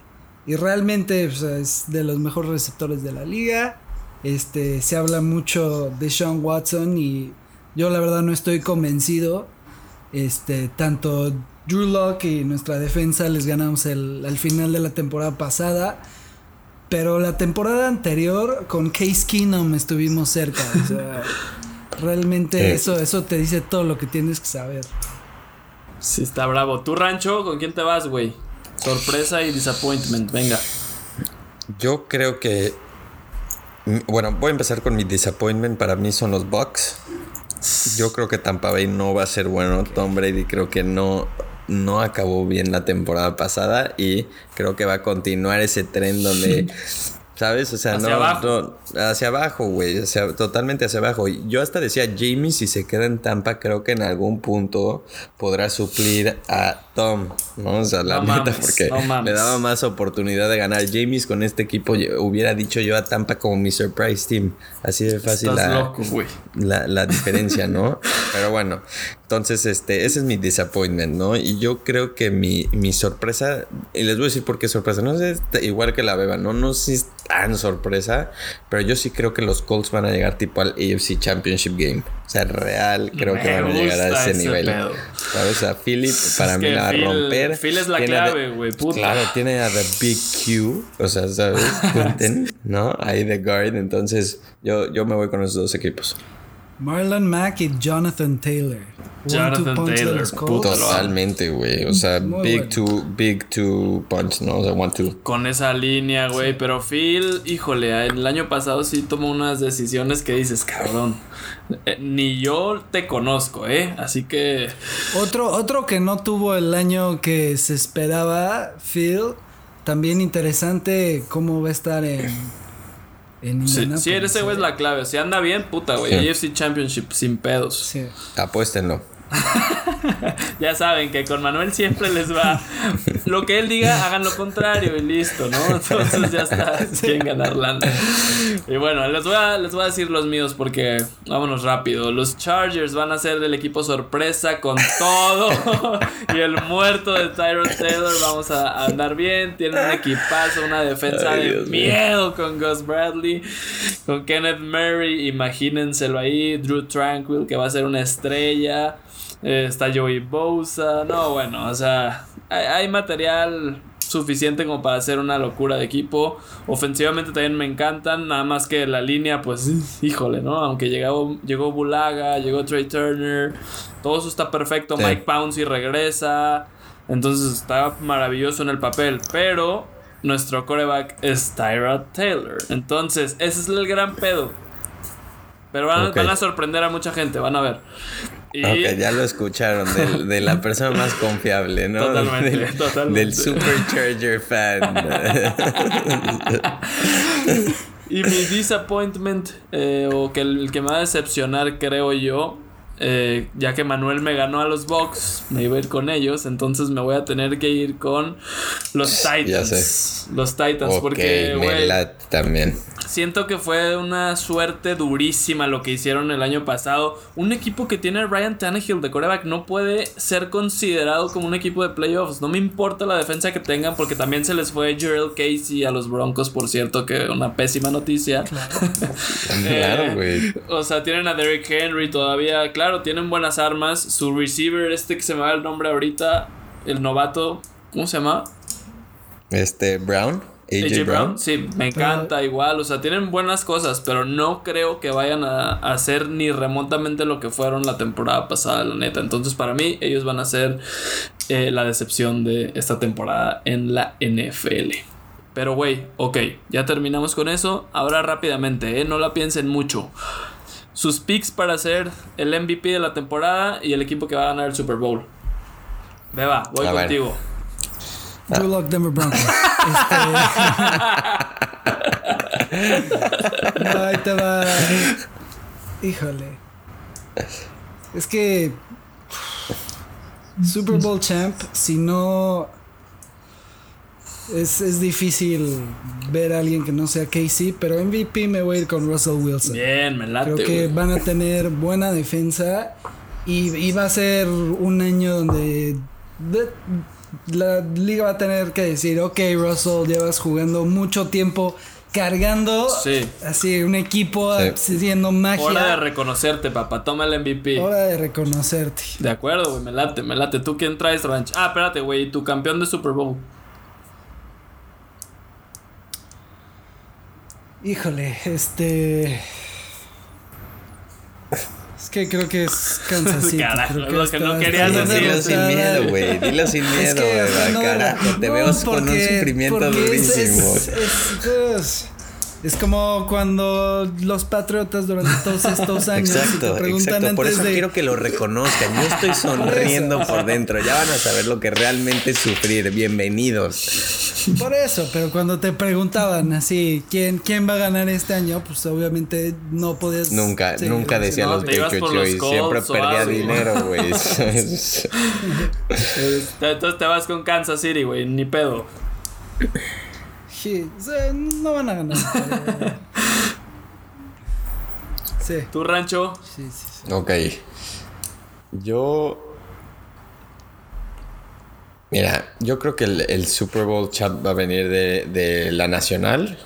[0.46, 3.82] y realmente es de los mejores receptores de la liga.
[4.24, 7.34] Este, se habla mucho de Sean Watson y
[7.76, 9.48] yo la verdad no estoy convencido.
[10.12, 11.32] Este, tanto
[11.68, 16.02] Drew Locke y nuestra defensa les ganamos el, al final de la temporada pasada.
[16.90, 20.64] Pero la temporada anterior con Case Keenum estuvimos cerca.
[20.84, 21.24] O sea,
[22.02, 24.82] realmente eso, eso te dice todo lo que tienes que saber.
[26.00, 26.82] Sí, está bravo.
[26.82, 27.44] ¿Tu rancho?
[27.44, 28.34] ¿Con quién te vas, güey?
[28.78, 30.60] Sorpresa y disappointment, venga.
[31.78, 32.74] Yo creo que.
[34.08, 35.78] Bueno, voy a empezar con mi disappointment.
[35.78, 36.98] Para mí son los Bucks.
[37.98, 39.84] Yo creo que Tampa Bay no va a ser bueno.
[39.84, 41.28] Tom Brady creo que no
[41.70, 46.68] no acabó bien la temporada pasada y creo que va a continuar ese tren donde
[47.40, 47.72] ¿Sabes?
[47.72, 48.78] O sea, no, abajo.
[48.98, 50.00] hacia abajo, güey.
[50.00, 51.30] O totalmente hacia abajo.
[51.30, 55.06] Yo hasta decía, Jamie, si se queda en Tampa, creo que en algún punto
[55.38, 57.78] podrá suplir a Tom, ¿no?
[57.78, 58.90] O sea, la neta, porque
[59.24, 60.86] le daba más oportunidad de ganar.
[60.86, 64.54] James con este equipo hubiera dicho yo a Tampa como mi surprise team.
[64.84, 65.94] Así de fácil la,
[66.56, 68.02] la, la, diferencia, ¿no?
[68.34, 68.82] Pero bueno,
[69.30, 71.38] entonces, este, ese es mi disappointment, ¿no?
[71.38, 75.02] Y yo creo que mi, mi sorpresa, y les voy a decir por qué sorpresa,
[75.02, 76.52] no sé, igual que la beba, ¿no?
[76.52, 78.32] No sé si tan sorpresa,
[78.70, 82.04] pero yo sí creo que los Colts van a llegar tipo al AFC Championship Game.
[82.26, 84.68] O sea, real, creo que van a llegar a ese, nivel.
[85.34, 85.58] ¿Sabes?
[85.58, 87.58] Sea, Philip para mí la va a romper.
[87.58, 89.00] Phil es la clave, güey, puta.
[89.00, 91.64] Claro, tiene a The Big Q, o sea, ¿sabes?
[92.64, 92.96] ¿no?
[93.00, 96.16] Ahí de guard, entonces yo, yo me voy con esos dos equipos.
[96.80, 98.80] Marlon Mack y Jonathan Taylor.
[99.26, 100.30] Jonathan Taylor.
[100.30, 101.86] Totalmente, güey.
[101.86, 104.60] O sea, big to big to punch, ¿no?
[104.60, 105.18] O sea, one two.
[105.24, 106.58] Con esa línea, güey.
[106.58, 111.16] Pero Phil, híjole, el año pasado sí tomó unas decisiones que dices, cabrón.
[111.86, 113.94] Eh, ni yo te conozco, ¿eh?
[113.98, 114.70] Así que.
[115.18, 119.34] Otro, otro que no tuvo el año que se esperaba, Phil.
[119.84, 122.32] También interesante cómo va a estar en
[123.42, 125.06] Sí, sí, ese güey es la clave.
[125.06, 126.28] Si anda bien, puta, güey.
[126.30, 127.78] AFC Championship sin pedos.
[127.78, 128.06] Sí.
[128.36, 129.02] Apuéstenlo.
[130.60, 132.60] ya saben que con Manuel siempre les va.
[133.26, 135.58] Lo que él diga, hagan lo contrario y listo, ¿no?
[135.76, 136.80] Entonces ya está.
[137.00, 137.88] Quieren ganar lana.
[138.68, 142.12] Y bueno, les voy, a, les voy a decir los míos porque vámonos rápido.
[142.12, 146.00] Los Chargers van a ser del equipo sorpresa con todo.
[146.34, 148.14] y el muerto de Tyrod Taylor.
[148.22, 149.58] Vamos a andar bien.
[149.58, 153.42] Tienen un equipazo, una defensa de miedo con Gus Bradley,
[154.06, 155.28] con Kenneth Murray.
[155.28, 156.58] Imagínenselo ahí.
[156.58, 158.98] Drew Tranquil, que va a ser una estrella.
[159.42, 161.06] Eh, está Joey Bosa.
[161.06, 166.38] No, bueno, o sea, hay, material suficiente como para hacer una locura de equipo.
[166.68, 169.72] Ofensivamente también me encantan, nada más que la línea, pues,
[170.02, 170.58] híjole, ¿no?
[170.58, 173.54] Aunque llegó, llegó Bulaga, llegó Trey Turner,
[174.04, 174.98] todo eso está perfecto.
[174.98, 176.68] Mike Pouncey regresa,
[177.08, 179.88] entonces está maravilloso en el papel, pero
[180.22, 182.58] nuestro coreback es Tyra Taylor.
[182.70, 184.52] Entonces, ese es el gran pedo.
[185.72, 187.80] Pero van, van, a sorprender a mucha gente, van a ver.
[188.50, 189.88] Ok, ya lo escucharon,
[190.28, 192.08] de, la persona más confiable, ¿no?
[192.08, 193.20] Totalmente, del, totalmente.
[193.20, 194.96] Del Supercharger fan.
[198.10, 202.58] y mi disappointment, eh, o que el, que me va a decepcionar, creo yo,
[203.00, 206.48] eh, ya que Manuel me ganó a los Bucks, me iba a ir con ellos,
[206.48, 208.36] entonces me voy a tener que ir con
[208.94, 210.28] los Titans.
[210.34, 211.88] Los Titans, porque, güey.
[212.30, 212.76] también.
[213.10, 217.20] Siento que fue una suerte durísima lo que hicieron el año pasado.
[217.36, 221.82] Un equipo que tiene Ryan Tannehill de coreback no puede ser considerado como un equipo
[221.82, 222.40] de playoffs.
[222.40, 225.90] No me importa la defensa que tengan porque también se les fue Gerald Casey a
[225.90, 228.44] los Broncos, por cierto, que una pésima noticia.
[228.44, 230.54] Claro, eh, güey.
[230.68, 232.72] o sea, tienen a Derrick Henry todavía.
[232.74, 234.00] Claro, tienen buenas armas.
[234.00, 236.48] Su receiver, este que se me va el nombre ahorita,
[236.86, 238.44] el novato, ¿cómo se llama?
[239.50, 240.59] Este, Brown.
[240.72, 241.40] AJ, Brown.
[241.40, 242.80] Sí, me encanta igual.
[242.80, 247.40] O sea, tienen buenas cosas, pero no creo que vayan a hacer ni remotamente lo
[247.40, 249.20] que fueron la temporada pasada, la neta.
[249.20, 250.80] Entonces, para mí, ellos van a ser
[251.50, 254.92] eh, la decepción de esta temporada en la NFL.
[255.54, 256.38] Pero, güey, ok,
[256.70, 257.88] ya terminamos con eso.
[257.92, 259.06] Ahora rápidamente, ¿eh?
[259.06, 260.10] no la piensen mucho.
[260.94, 264.48] Sus picks para ser el MVP de la temporada y el equipo que va a
[264.48, 265.26] ganar el Super Bowl.
[266.34, 267.36] Beba, voy contigo.
[268.50, 269.40] Drew Lock Denver Broncos.
[269.40, 270.16] este...
[273.84, 274.66] no, ahí te va.
[276.02, 276.58] Híjole.
[278.14, 278.72] Es que.
[280.64, 282.68] Super Bowl champ, si no
[284.54, 285.80] es, es, difícil
[286.32, 289.36] ver a alguien que no sea Casey, pero MVP me voy a ir con Russell
[289.36, 289.74] Wilson.
[289.74, 290.54] Bien, me late.
[290.54, 292.96] Creo que van a tener buena defensa
[293.46, 295.98] y, y, va a ser un año donde
[297.48, 301.76] la liga va a tener que decir, ok Russell, llevas jugando mucho tiempo
[302.12, 302.88] cargando
[303.46, 305.66] así un equipo haciendo magia.
[305.66, 307.04] Hora de reconocerte, papá.
[307.04, 307.80] Toma el MVP.
[307.80, 309.04] Hora de reconocerte.
[309.20, 309.84] De acuerdo, güey.
[309.84, 310.60] Me late, me late.
[310.60, 311.52] ¿Tú quién traes, Ranch?
[311.56, 312.32] Ah, espérate, güey.
[312.32, 313.38] Tu campeón de Super Bowl.
[317.84, 319.40] Híjole, este.
[322.10, 323.58] Es que creo que es Kansas City.
[323.60, 325.20] Carajo, lo que no querías decir.
[325.20, 326.40] Dilo sin miedo, güey.
[326.40, 327.84] Dilo sin miedo, güey.
[327.84, 330.76] carajo, te veo con un sufrimiento durísimo.
[330.76, 332.10] Es, es,
[332.62, 337.36] es como cuando los patriotas durante todos estos años exacto, te preguntan exacto.
[337.36, 338.94] Por eso quiero que lo reconozcan.
[338.96, 340.80] Yo estoy sonriendo por, dentro.
[340.84, 342.92] Ya van a saber lo que realmente es sufrir.
[342.92, 344.46] Bienvenidos.
[344.58, 348.62] Por eso, pero cuando te preguntaban así, ¿quién, quién va a ganar este año?
[348.66, 350.34] Pues obviamente no podías.
[350.34, 354.02] Nunca, nunca decía los Patriots yo y siempre perdía dinero, güey.
[356.62, 358.86] Entonces te vas con Kansas City, güey, ni pedo.
[360.62, 360.92] Sí,
[361.34, 362.18] no van a ganar.
[365.40, 365.60] sí.
[365.72, 366.34] ¿Tu rancho?
[366.44, 367.14] Sí, sí, sí.
[367.14, 367.32] Ok.
[368.74, 369.56] Yo.
[372.12, 376.58] Mira, yo creo que el, Super Bowl chat va a venir de, la nacional.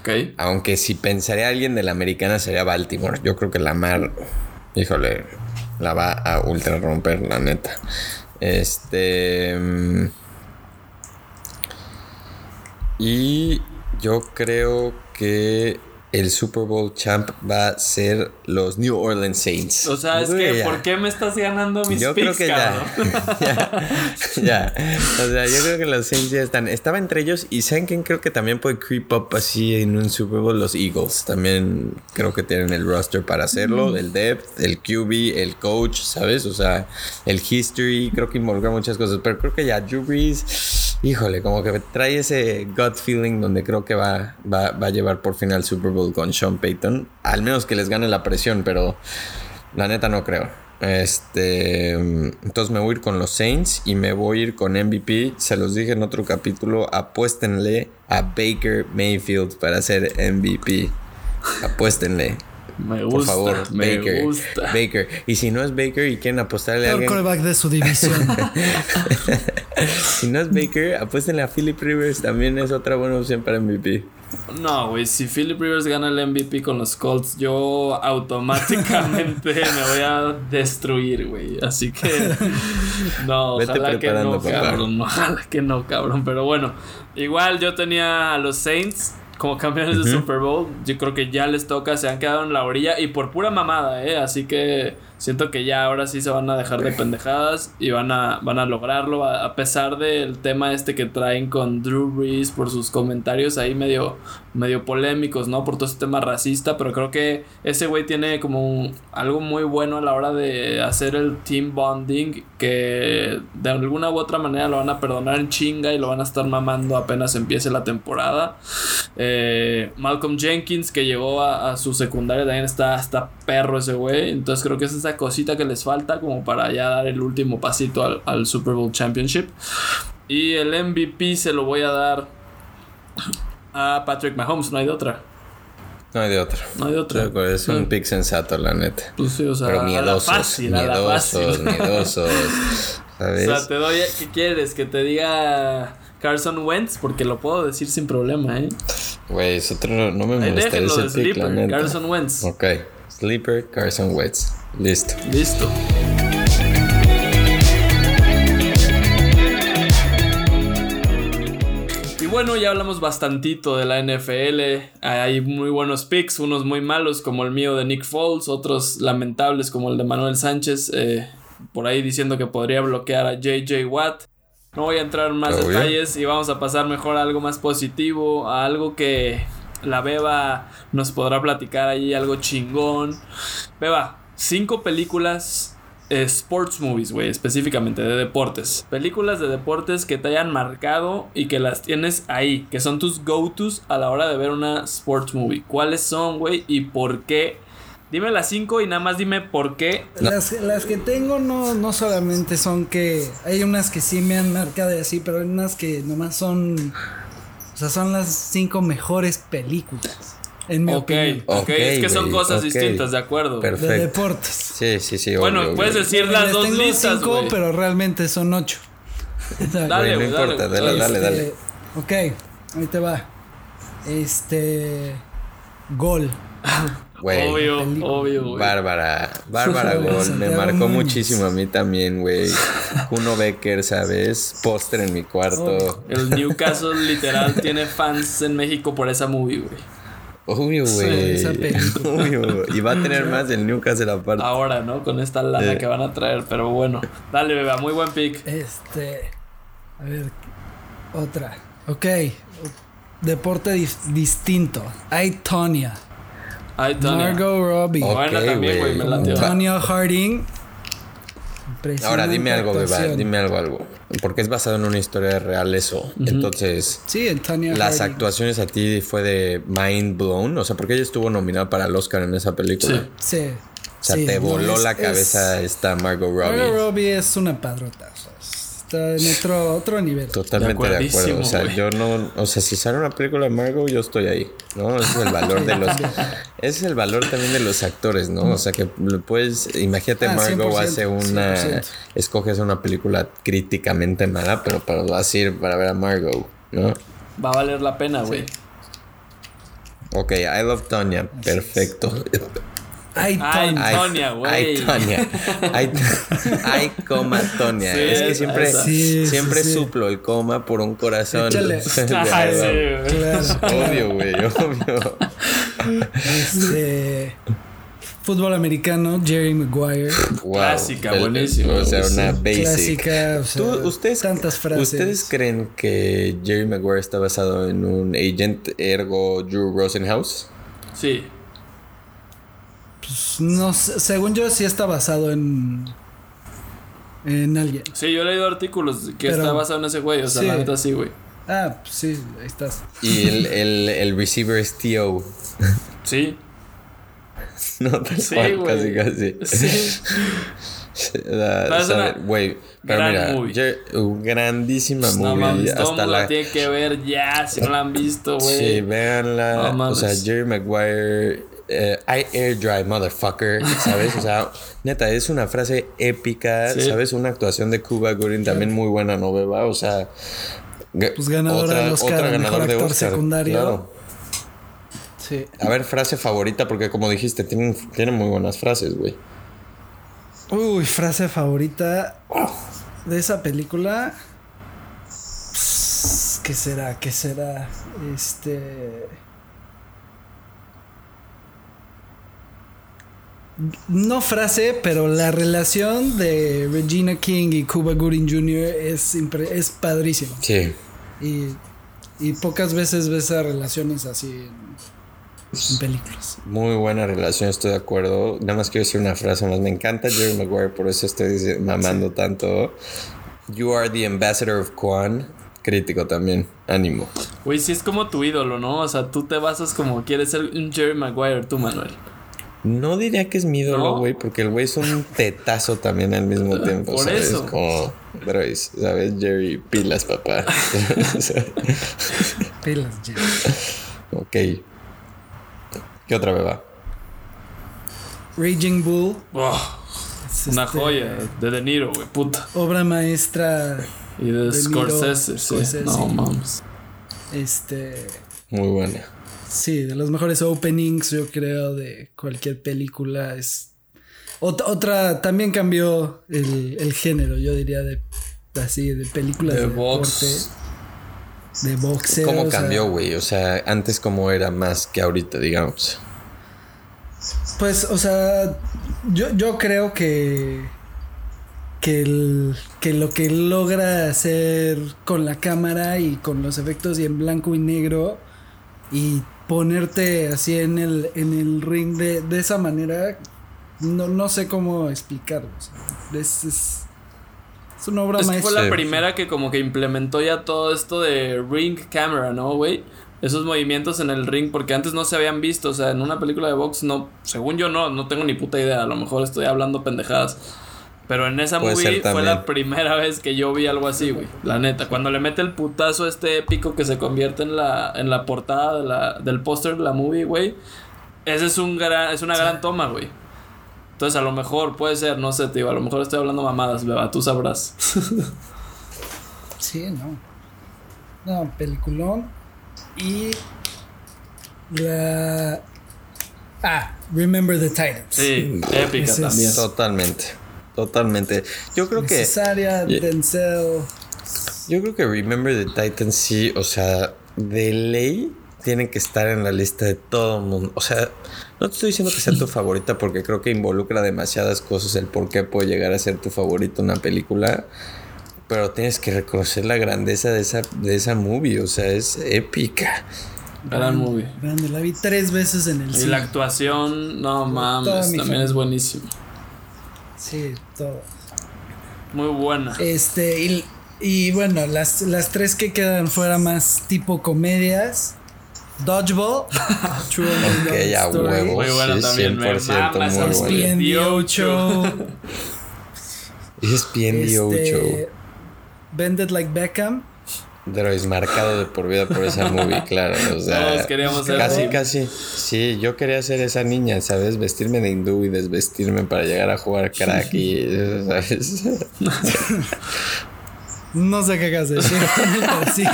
[0.00, 0.10] Ok.
[0.36, 3.20] Aunque si pensaría alguien de la americana sería Baltimore.
[3.24, 4.12] Yo creo que la mar.
[4.74, 5.24] Híjole,
[5.78, 7.70] la va a ultra romper, la neta.
[8.38, 10.10] Este.
[13.00, 13.62] Mm, y
[14.00, 15.80] yo creo que
[16.12, 19.86] el Super Bowl champ va a ser los New Orleans Saints.
[19.86, 22.84] O sea, es que, ¿por qué me estás ganando mis Yo creo que ya,
[24.42, 24.74] ya,
[25.22, 26.66] O sea, yo creo que los Saints ya están.
[26.66, 30.10] Estaba entre ellos y ¿saben quién creo que también puede creep up así en un
[30.10, 30.58] Super Bowl?
[30.58, 31.24] Los Eagles.
[31.24, 33.96] También creo que tienen el roster para hacerlo.
[33.96, 36.44] El depth, el QB, el coach, ¿sabes?
[36.46, 36.88] O sea,
[37.24, 38.10] el history.
[38.12, 39.20] Creo que involucra muchas cosas.
[39.22, 40.44] Pero creo que ya Drew Brees,
[41.02, 45.22] híjole, como que trae ese gut feeling donde creo que va, va, va a llevar
[45.22, 47.08] por final Super Bowl con Sean Payton.
[47.22, 48.96] Al menos que les gane la presión, pero
[49.74, 50.48] la neta no creo.
[50.80, 54.72] Este, entonces me voy a ir con los Saints y me voy a ir con
[54.72, 55.34] MVP.
[55.36, 60.90] Se los dije en otro capítulo, apuéstenle a Baker Mayfield para ser MVP.
[61.62, 62.36] Apuéstenle.
[62.86, 64.24] Me gusta, Por favor, me Baker.
[64.24, 64.62] Gusta.
[64.62, 65.08] Baker.
[65.26, 67.12] Y si no es Baker y quieren apostarle a alguien.
[67.12, 68.14] El de su división.
[70.18, 72.22] si no es Baker, apuéstenle a Philip Rivers.
[72.22, 74.04] También es otra buena opción para MVP.
[74.60, 80.02] No, güey, si Philip Rivers gana el MVP con los Colts, yo automáticamente me voy
[80.04, 81.58] a destruir, güey.
[81.62, 82.08] Así que
[83.26, 85.00] no, ojalá que no, cabrón.
[85.00, 86.24] Ojalá que no, cabrón.
[86.24, 86.74] Pero bueno,
[87.16, 90.68] igual yo tenía a los Saints como campeones de Super Bowl.
[90.84, 93.50] Yo creo que ya les toca, se han quedado en la orilla y por pura
[93.50, 94.18] mamada, ¿eh?
[94.18, 98.10] Así que siento que ya ahora sí se van a dejar de pendejadas y van
[98.10, 102.70] a, van a lograrlo a, pesar del tema este que traen con Drew Brees por
[102.70, 104.16] sus comentarios ahí medio,
[104.54, 105.62] medio polémicos, ¿no?
[105.62, 109.98] Por todo este tema racista, pero creo que ese güey tiene como algo muy bueno
[109.98, 114.78] a la hora de hacer el team bonding que de alguna u otra manera lo
[114.78, 118.56] van a perdonar en chinga y lo van a estar mamando apenas empiece la temporada.
[119.16, 124.64] Eh, Malcolm Jenkins que llegó a, su secundaria también está, está perro ese güey, entonces
[124.64, 128.22] creo que es esa cosita que les falta como para ya dar el último pasito
[128.24, 129.48] al, Super Bowl Championship.
[130.28, 132.28] Y el MVP se lo voy a dar
[133.72, 135.22] a Patrick Mahomes, no hay de otra.
[136.14, 136.58] No hay de otra.
[136.76, 137.30] No hay de otra.
[137.52, 139.12] Es un pick sensato, la neta.
[139.16, 142.30] Pues sí, o sea, Pero miedosos, a la fácil, miedosos, a la miedosos.
[142.30, 143.00] ¿sabes?
[143.20, 143.96] O sea, te doy.
[144.18, 144.72] ¿Qué quieres?
[144.72, 148.70] Que te diga Carson Wentz, porque lo puedo decir sin problema, ¿eh?
[149.28, 150.10] Güey, es otro.
[150.10, 151.76] No me molesta ese pick, la neta.
[151.76, 152.44] Carson Wentz.
[152.44, 152.64] Ok.
[153.08, 154.54] Sleeper, Carson Wentz.
[154.78, 155.14] Listo.
[155.30, 155.68] Listo.
[162.20, 164.90] Y bueno, ya hablamos bastantito de la NFL.
[165.02, 169.70] Hay muy buenos picks, unos muy malos como el mío de Nick Foles, otros lamentables
[169.70, 171.28] como el de Manuel Sánchez, eh,
[171.72, 174.24] por ahí diciendo que podría bloquear a JJ Watt.
[174.76, 177.58] No voy a entrar en más detalles y vamos a pasar mejor a algo más
[177.58, 179.42] positivo, a algo que
[179.82, 183.18] la Beba nos podrá platicar ahí, algo chingón.
[183.80, 185.76] Beba, cinco películas
[186.08, 188.86] eh, sports movies, güey, específicamente de deportes.
[188.90, 193.24] Películas de deportes que te hayan marcado y que las tienes ahí, que son tus
[193.24, 195.62] go-tos a la hora de ver una sports movie.
[195.68, 196.64] ¿Cuáles son, güey?
[196.66, 197.58] ¿Y por qué
[198.10, 200.04] Dime las cinco y nada más dime por qué.
[200.18, 203.30] Las, las, que tengo no, no solamente son que.
[203.44, 206.92] Hay unas que sí me han marcado así, pero hay unas que nomás son.
[207.72, 210.39] O sea, son las cinco mejores películas.
[210.70, 211.42] En mi opinión.
[211.46, 213.58] Ok, es que son cosas distintas, de acuerdo.
[213.58, 213.92] Perfecto.
[213.92, 214.48] De deportes.
[214.50, 215.34] Sí, sí, sí.
[215.36, 217.18] Bueno, puedes decir las dos tengo listas.
[217.18, 218.78] Cinco, pero realmente son ocho.
[219.72, 221.42] dale, no importa, dale, dale, dale.
[221.48, 221.54] Este,
[221.96, 222.12] ok,
[222.76, 223.24] ahí te va.
[224.06, 225.16] Este.
[225.96, 226.30] Gol.
[227.20, 228.60] obvio, obvio, güey.
[228.60, 232.48] Bárbara, Bárbara Gol, me marcó muchísimo a mí también, güey.
[233.10, 234.54] Uno Becker, ¿sabes?
[234.62, 236.04] Póster en mi cuarto.
[236.08, 239.99] El Newcastle literal tiene fans en México por esa movie, güey.
[240.58, 241.44] Obvio, güey.
[241.46, 242.64] Obvio.
[242.74, 244.42] Y va a tener más el Newcastle aparte.
[244.42, 245.04] Ahora, ¿no?
[245.04, 246.44] Con esta lana que van a traer.
[246.48, 247.00] Pero bueno.
[247.30, 247.76] Dale, beba.
[247.76, 248.44] Muy buen pick.
[248.46, 249.30] Este.
[250.00, 250.30] A ver.
[251.14, 251.56] Otra.
[251.86, 252.06] Ok.
[253.22, 253.70] Deporte
[254.08, 254.82] distinto.
[255.10, 255.94] Hay Tonya.
[256.76, 257.16] Hay Tonya.
[257.16, 258.02] Margot Robbie.
[258.02, 258.96] Okay, también, güey.
[258.96, 260.44] Me Harding.
[262.04, 262.98] Ahora dime algo, beba.
[263.08, 263.86] Dime algo, algo.
[264.20, 266.12] Porque es basado en una historia real eso.
[266.18, 267.00] Entonces.
[267.06, 270.56] Sí, en Tonya Las actuaciones a ti fue de mind blown.
[270.58, 273.08] O sea, porque ella estuvo nominada para el Oscar en esa película.
[273.18, 273.38] Sí.
[273.38, 273.50] sí.
[274.00, 276.56] O sea, te voló la cabeza esta Margot Robbie.
[276.56, 278.09] Margot Robbie es una padrota
[278.90, 280.28] está en otro, otro nivel.
[280.28, 281.40] Totalmente de, acuerdo.
[281.40, 282.30] O sea, yo no.
[282.36, 284.50] O sea, si sale una película de Margot, yo estoy ahí.
[284.76, 284.96] ¿No?
[284.96, 285.88] Ese es el valor de los.
[285.88, 286.06] ese
[286.58, 288.42] es el valor también de los actores, ¿no?
[288.42, 289.74] O sea, que puedes.
[289.76, 291.82] Imagínate, ah, Margot hace una.
[292.14, 296.94] Escoges una película críticamente mala, pero para, vas a ir para ver a Margot, ¿no?
[297.42, 298.44] Va a valer la pena, güey.
[300.14, 301.30] Ok, I Love Tonya.
[301.30, 302.12] Perfecto.
[303.20, 303.38] Ay,
[303.94, 304.52] Tonya, güey.
[304.52, 305.28] Ay, Tonya.
[306.64, 307.94] Ay, coma, Tonya.
[307.94, 311.48] es que siempre, siempre suplo el coma por un corazón.
[311.48, 311.80] Échale.
[313.62, 315.18] Obvio, güey, obvio.
[316.24, 317.36] Este.
[318.22, 320.10] Fútbol americano, Jerry Maguire.
[320.42, 321.72] Clásica, buenísimo.
[321.72, 322.62] O sea, una basic.
[322.62, 324.92] Clásica, o sea, ustedes, tantas frases.
[324.92, 330.48] ¿Ustedes creen que Jerry Maguire está basado en un agent ergo Drew Rosenhaus?
[330.94, 331.24] Sí.
[333.00, 335.86] Pues, no según yo sí está basado en
[337.24, 337.82] en alguien.
[337.92, 340.76] Sí, yo he leído artículos que está basado en ese güey, o sea, la neta
[340.76, 341.10] sí, güey.
[341.48, 342.82] Ah, pues sí, ahí estás.
[343.02, 345.24] Y el, el, el receiver es T.O.
[346.04, 346.36] Sí.
[347.80, 349.36] no, tal sí, cual, casi, casi.
[349.56, 350.00] Sí.
[352.26, 353.78] Güey, pero mira, movie.
[354.22, 355.22] grandísima movie.
[355.22, 358.58] No, mames, hasta la tiene que ver ya, si no la han visto, güey.
[358.58, 359.72] Sí, véanla.
[359.74, 364.16] o sea, Jerry Maguire eh, I air dry, motherfucker, ¿sabes?
[364.16, 364.50] O sea,
[364.82, 367.12] neta, es una frase épica, ¿sabes?
[367.12, 369.66] Una actuación de Cuba Gooding también muy buena, ¿no, beba?
[369.66, 370.08] O sea,
[370.92, 373.54] pues ganadora otra, de Oscar, otra ganador de Oscar, secundario.
[373.54, 373.92] Claro.
[375.16, 375.46] Sí.
[375.60, 379.16] A ver, frase favorita, porque como dijiste, tiene, tiene muy buenas frases, güey.
[380.50, 382.16] Uy, frase favorita
[383.06, 384.14] de esa película.
[386.42, 386.98] ¿Qué será?
[386.98, 387.68] ¿Qué será?
[388.12, 389.06] Este.
[393.88, 398.74] No frase, pero la relación de Regina King y Cuba Gooding Jr.
[398.80, 400.36] es, es padrísima.
[400.40, 400.72] Sí.
[401.20, 401.48] Y,
[402.18, 406.38] y, pocas veces ves esas relaciones así en, películas.
[406.46, 408.38] Muy buena relación, estoy de acuerdo.
[408.40, 409.60] Nada más quiero decir una frase más.
[409.60, 412.72] Me encanta Jerry Maguire, por eso estoy mamando tanto.
[413.48, 415.26] You are the ambassador of Kwan.
[415.62, 417.06] Crítico también, ánimo.
[417.44, 418.78] Güey, sí es como tu ídolo, ¿no?
[418.78, 421.90] O sea, tú te basas como quieres ser un Jerry Maguire, tú, Manuel.
[422.62, 426.26] No diría que es mi ídolo, güey, porque el güey es un tetazo también al
[426.26, 426.92] mismo tiempo.
[426.92, 427.28] Por ¿sabes?
[427.28, 427.46] Eso.
[427.46, 427.90] Como,
[428.54, 429.14] ¿sabes?
[429.18, 430.44] Jerry, pilas, papá.
[432.64, 433.22] pilas, Jerry.
[434.12, 434.62] Ok.
[436.06, 436.62] ¿Qué otra beba?
[438.36, 439.16] Raging Bull.
[439.32, 442.46] una este joya de De Niro, güey, puta.
[442.54, 443.78] Obra maestra.
[444.18, 445.56] Y de, Scorsese, sí.
[445.84, 446.62] No mames.
[447.32, 448.06] Este.
[448.50, 449.00] Muy buena.
[449.50, 453.34] Sí, de los mejores openings, yo creo, de cualquier película.
[453.34, 453.72] Es.
[454.38, 458.00] Otra, también cambió el, género, yo diría, de
[458.62, 460.50] así, de películas de, de box.
[461.62, 462.26] de boxeo.
[462.26, 463.14] ¿Cómo cambió, güey?
[463.16, 465.98] O sea, antes cómo era más que ahorita, digamos.
[467.58, 468.56] Pues, o sea,
[469.12, 470.64] yo, yo creo que.
[471.80, 477.06] Que, el, que lo que logra hacer con la cámara y con los efectos y
[477.06, 478.18] en blanco y negro
[478.92, 483.18] y ponerte así en el, en el ring de, de esa manera,
[483.80, 485.48] no, no sé cómo explicarlo.
[486.14, 486.86] es, es,
[487.76, 491.44] es, una obra es fue la primera que como que implementó ya todo esto de
[491.50, 492.84] ring camera, ¿no, güey?
[493.22, 496.20] esos movimientos en el ring porque antes no se habían visto, o sea, en una
[496.20, 499.24] película de box no, según yo no, no tengo ni puta idea, a lo mejor
[499.24, 500.38] estoy hablando pendejadas.
[501.10, 504.28] Pero en esa movie fue la primera vez que yo vi algo así, güey.
[504.44, 508.10] La neta, cuando le mete el putazo este épico que se convierte en la, en
[508.10, 510.54] la portada de la, del póster de la movie, güey.
[511.24, 513.08] Ese es un gran, es una gran toma, güey.
[513.90, 516.84] Entonces a lo mejor puede ser, no sé, tío, a lo mejor estoy hablando mamadas,
[516.84, 517.74] beba, tú sabrás.
[519.58, 520.16] sí, no.
[521.24, 522.30] No, peliculón.
[522.96, 523.32] Y
[524.80, 525.60] la
[526.62, 528.04] Ah, Remember the Titans.
[528.10, 529.52] Sí, épica también.
[529.56, 530.39] Totalmente.
[530.74, 531.42] Totalmente.
[531.76, 532.18] Yo creo que.
[532.18, 533.82] Necesaria, Denzel.
[534.68, 539.42] Yo creo que Remember the Titans sí, o sea, de ley tiene que estar en
[539.42, 540.72] la lista de todo el mundo.
[540.74, 541.10] O sea,
[541.58, 545.06] no te estoy diciendo que sea tu favorita porque creo que involucra demasiadas cosas el
[545.06, 547.66] por qué puede llegar a ser tu favorito una película.
[548.48, 551.60] Pero tienes que reconocer la grandeza de esa, de esa movie.
[551.60, 553.04] O sea, es épica.
[553.70, 554.28] Gran movie.
[554.42, 556.04] Grande, la vi tres veces en el cine.
[556.04, 559.04] Y la actuación, no mames, también es buenísimo.
[560.20, 561.00] Sí, todo.
[562.12, 562.76] Muy buena.
[562.78, 563.64] Este,
[564.00, 568.16] y, bueno, las, las tres que quedan fuera más tipo comedias.
[568.84, 569.46] Dodgeball.
[570.10, 570.26] True
[570.66, 571.54] okay, ya huevo.
[571.54, 572.38] Muy buena también.
[572.38, 574.08] 100% me muy buena.
[574.14, 574.82] 8.
[576.62, 577.54] ESPN 8.
[577.54, 578.08] Este,
[578.92, 580.02] Bended Like Beckham.
[580.72, 583.14] Drois marcado de por vida por esa movie, claro.
[583.36, 585.06] O sea, Todos queríamos ser Casi, casi.
[585.06, 587.38] Sí, yo quería ser esa niña, ¿sabes?
[587.38, 590.66] Vestirme de hindú y desvestirme para llegar a jugar crack y,
[591.06, 591.64] ¿sabes?
[593.94, 594.82] no sé qué hacer,
[595.74, 595.84] sí.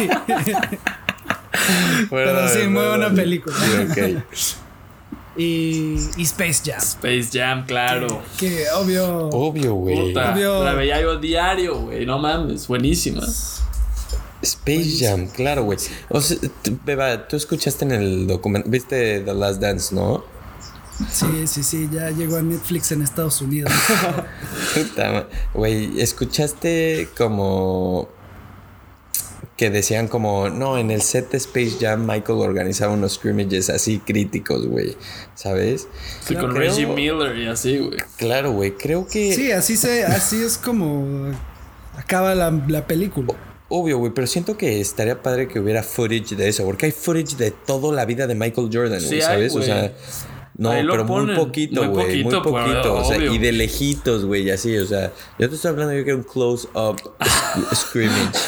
[2.11, 3.57] pero sí, muy buena película.
[3.95, 4.17] Sí,
[5.39, 6.79] Y, y, Space Jam.
[6.79, 8.23] Space Jam, claro.
[8.39, 9.29] Que, obvio.
[9.29, 10.13] Obvio, güey.
[10.15, 12.07] La veía yo diario, güey.
[12.07, 13.23] No mames, buenísima.
[14.47, 15.79] Space Jam, claro, güey.
[16.09, 16.39] O sea,
[16.85, 20.25] Beba, tú escuchaste en el documento, viste The Last Dance, ¿no?
[21.11, 23.73] Sí, sí, sí, ya llegó a Netflix en Estados Unidos.
[25.55, 28.09] Güey, escuchaste como
[29.57, 33.99] que decían como, no, en el set de Space Jam Michael organizaba unos scrimmages así
[33.99, 34.97] críticos, güey,
[35.35, 35.89] ¿sabes?
[36.27, 37.99] Sí, con Reggie Miller y así, güey.
[38.19, 39.33] Claro, güey, creo que...
[39.33, 41.31] Sí, así, se, así es como
[41.97, 43.35] acaba la, la película.
[43.69, 47.37] Obvio, güey, pero siento que estaría padre que hubiera footage de eso, porque hay footage
[47.37, 49.57] de toda la vida de Michael Jordan, güey, ¿sabes?
[49.57, 49.93] o sea,
[50.57, 54.87] no, pero muy poquito, güey, muy poquito, o sea, y de lejitos, güey, así, o
[54.87, 56.97] sea, yo te estoy hablando yo que un close up
[57.75, 58.39] scrimmage.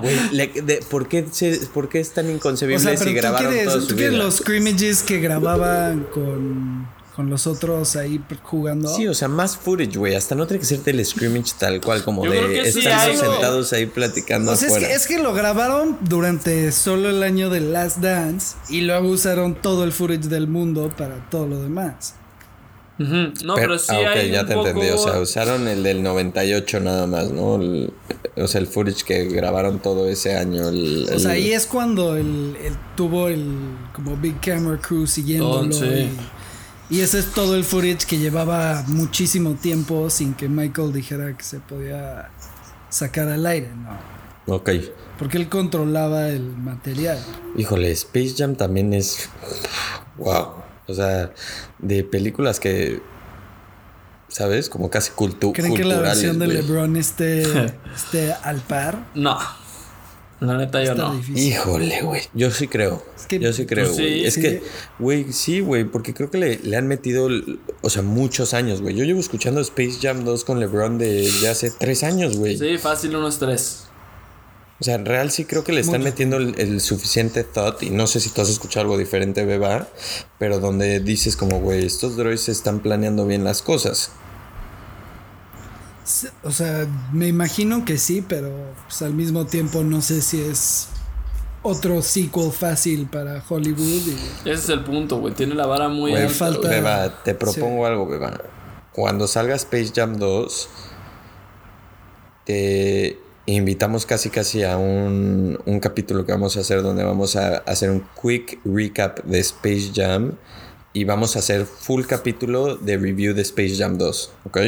[0.00, 0.50] Güey,
[0.88, 1.26] ¿por, qué,
[1.74, 4.10] ¿por qué es tan inconcebible o sea, si grabaron quieres, toda su ¿tú vida?
[4.10, 8.94] los scrimmages que grababan con con los otros ahí jugando.
[8.94, 10.14] Sí, o sea, más footage, güey.
[10.14, 14.54] Hasta no tiene que ser del scrimmage tal cual, como de estar sentados ahí platicando.
[14.54, 18.82] Sea, es que, es que, lo grabaron durante solo el año de Last Dance y
[18.82, 22.16] luego usaron todo el footage del mundo para todo lo demás.
[22.98, 23.86] No, pero, sí.
[23.90, 24.88] Ah, ok, ya te entendí.
[24.90, 27.58] O sea, usaron el del 98 nada más, ¿no?
[28.36, 30.68] o sea, el footage que grabaron todo ese año.
[30.68, 32.56] o sea, ahí es cuando el,
[32.94, 33.46] tuvo el
[33.94, 35.74] como Big Camera Crew siguiéndolo.
[35.74, 35.86] Oh, sí.
[35.86, 36.10] Y
[36.90, 41.58] ese es todo el footage que llevaba muchísimo tiempo sin que Michael dijera que se
[41.58, 42.30] podía
[42.88, 44.54] sacar al aire, ¿no?
[44.54, 44.70] Ok.
[45.18, 47.18] Porque él controlaba el material.
[47.56, 49.28] Híjole, Space Jam también es.
[50.18, 50.48] ¡Wow!
[50.86, 51.32] O sea,
[51.78, 53.00] de películas que.
[54.28, 54.68] ¿Sabes?
[54.68, 57.42] Como casi cultu ¿Creen que la versión de LeBron esté,
[57.94, 59.06] esté al par?
[59.14, 59.38] No.
[60.40, 61.18] La neta yo no.
[61.34, 62.22] Híjole, güey.
[62.34, 63.02] Yo sí creo.
[63.30, 64.24] yo sí creo, pues güey.
[64.26, 64.62] es que,
[64.98, 67.28] güey, sí, güey, porque creo que le, le, han metido,
[67.80, 68.94] o sea, muchos años, güey.
[68.94, 72.58] Yo llevo escuchando Space Jam 2 con LeBron de ya hace tres años, güey.
[72.58, 73.84] Sí, fácil unos tres.
[74.78, 77.88] O sea, en real sí creo que le están metiendo el, el, suficiente thought y
[77.88, 79.88] no sé si tú has escuchado algo diferente, Beba,
[80.38, 84.10] pero donde dices como, güey, estos droids están planeando bien las cosas.
[86.44, 88.50] O sea, me imagino que sí, pero
[88.86, 90.88] pues, al mismo tiempo no sé si es
[91.62, 94.02] otro sequel fácil para Hollywood.
[94.44, 95.34] Ese es el punto, güey.
[95.34, 96.28] Tiene la vara muy alta.
[96.32, 96.68] Falta...
[96.68, 98.40] Beba, te propongo algo, Beba.
[98.92, 100.68] Cuando salga Space Jam 2,
[102.44, 107.58] te invitamos casi casi a un, un capítulo que vamos a hacer donde vamos a
[107.58, 110.36] hacer un quick recap de Space Jam
[110.92, 114.58] y vamos a hacer full capítulo de review de Space Jam 2, ¿ok?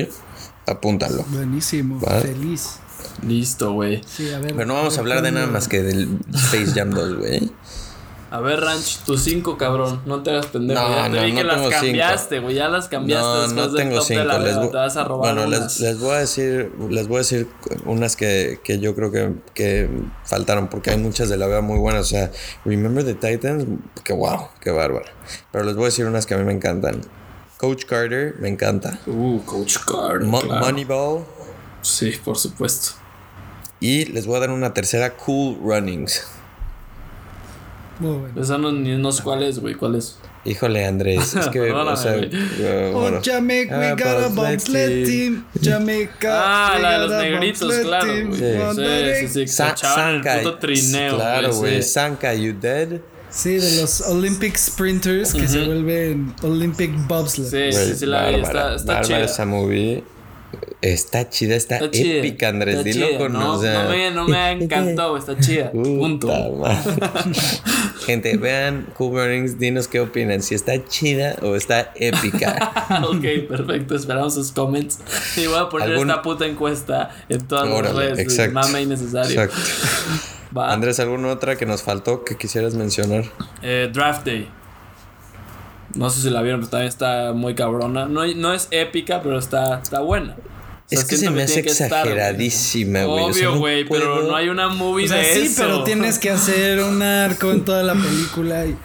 [0.68, 1.24] Apúntalo.
[1.28, 2.80] Buenísimo, feliz.
[3.26, 4.02] Listo, güey.
[4.06, 4.54] Sí, a ver.
[4.54, 7.52] Pero no vamos a hablar de nada más que del Space Jam 2, güey.
[8.30, 10.02] A ver, Ranch, tus cinco, cabrón.
[10.04, 10.78] No te hagas pendejo.
[10.78, 12.54] No, ya te vi que las cambiaste, güey.
[12.56, 14.38] Ya las cambiaste no, después no tengo cinco.
[14.38, 17.48] les te vas a robar bueno, les, les, voy a decir, les voy a decir
[17.86, 19.88] unas que, que yo creo que, que
[20.24, 22.02] faltaron, porque hay muchas de la vea muy buenas.
[22.02, 22.30] O sea,
[22.66, 23.64] Remember the Titans,
[24.04, 25.06] que wow, qué bárbaro.
[25.50, 27.00] Pero les voy a decir unas que a mí me encantan.
[27.58, 29.00] Coach Carter, me encanta.
[29.06, 30.26] Uh, Coach Carter.
[30.26, 31.24] Moneyball.
[31.82, 32.92] Sí, por supuesto.
[33.80, 36.24] Y les voy a dar una tercera, Cool Runnings.
[37.98, 38.40] Muy bueno.
[38.40, 39.74] Esa no, no sé cuál es, güey.
[39.74, 40.18] ¿Cuál es?
[40.44, 45.44] Híjole, Andrés, es que, o sea, uh, oh, Jamaica, we got a bobsled team.
[45.60, 46.28] Jamaica,
[46.74, 48.38] ah, la de los negritos, claro, güey.
[48.38, 49.48] Sí, sí, sí.
[49.48, 51.82] Sa Sanka, puto trineo, claro, güey.
[51.82, 53.00] Sanka, you dead?
[53.30, 57.72] Sí, de los Olympic Sprinters que se vuelven Olympic Bobsled.
[57.72, 59.20] Sí, sí, sí, la vi, está, está chida.
[59.20, 60.02] esa movie.
[60.80, 62.84] Está chida, está, épica, Andrés.
[62.84, 65.70] Dilo con no, no, me, no me encantado, está chida.
[65.72, 66.28] Punto.
[68.06, 72.72] Gente, vean Cool dinos qué opinan, si está chida o está épica.
[73.08, 74.98] ok, perfecto, esperamos sus comments.
[75.36, 78.18] Y voy a poner esta puta encuesta en todas las redes.
[78.20, 78.54] Exacto.
[78.54, 79.42] Mame innecesario.
[79.42, 79.58] Exacto.
[80.56, 83.24] Andrés, ¿alguna otra que nos faltó que quisieras mencionar?
[83.62, 84.48] Eh, Draft Day.
[85.94, 88.06] No sé si la vieron, pero también está muy cabrona.
[88.06, 90.36] No, no es épica, pero está, está buena.
[90.90, 93.24] es que se me hace exageradísima, güey.
[93.24, 96.80] Obvio, güey, pero no hay una movie o sea, de sí, pero tienes que hacer
[96.80, 98.66] un arco en toda la película.
[98.66, 98.76] Y,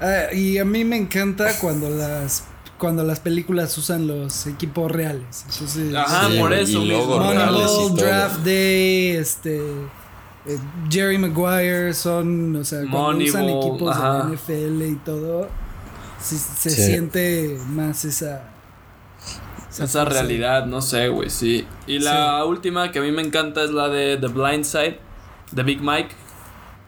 [0.00, 2.44] ah, y a mí me encanta cuando las
[2.78, 5.44] cuando las películas usan los equipos reales.
[5.52, 7.90] Entonces, Ajá, por eso mismo.
[7.94, 9.60] Draft Day, este.
[10.46, 10.58] Eh,
[10.90, 15.48] Jerry Maguire son, o sea, cuando usan equipos de NFL y todo
[16.20, 18.44] se siente más esa...
[19.78, 21.64] Esa, realidad, no sé, güey, sí.
[21.86, 24.98] Y la última que a mí me encanta es la de The Blind Side,
[25.52, 26.10] de Big Mike,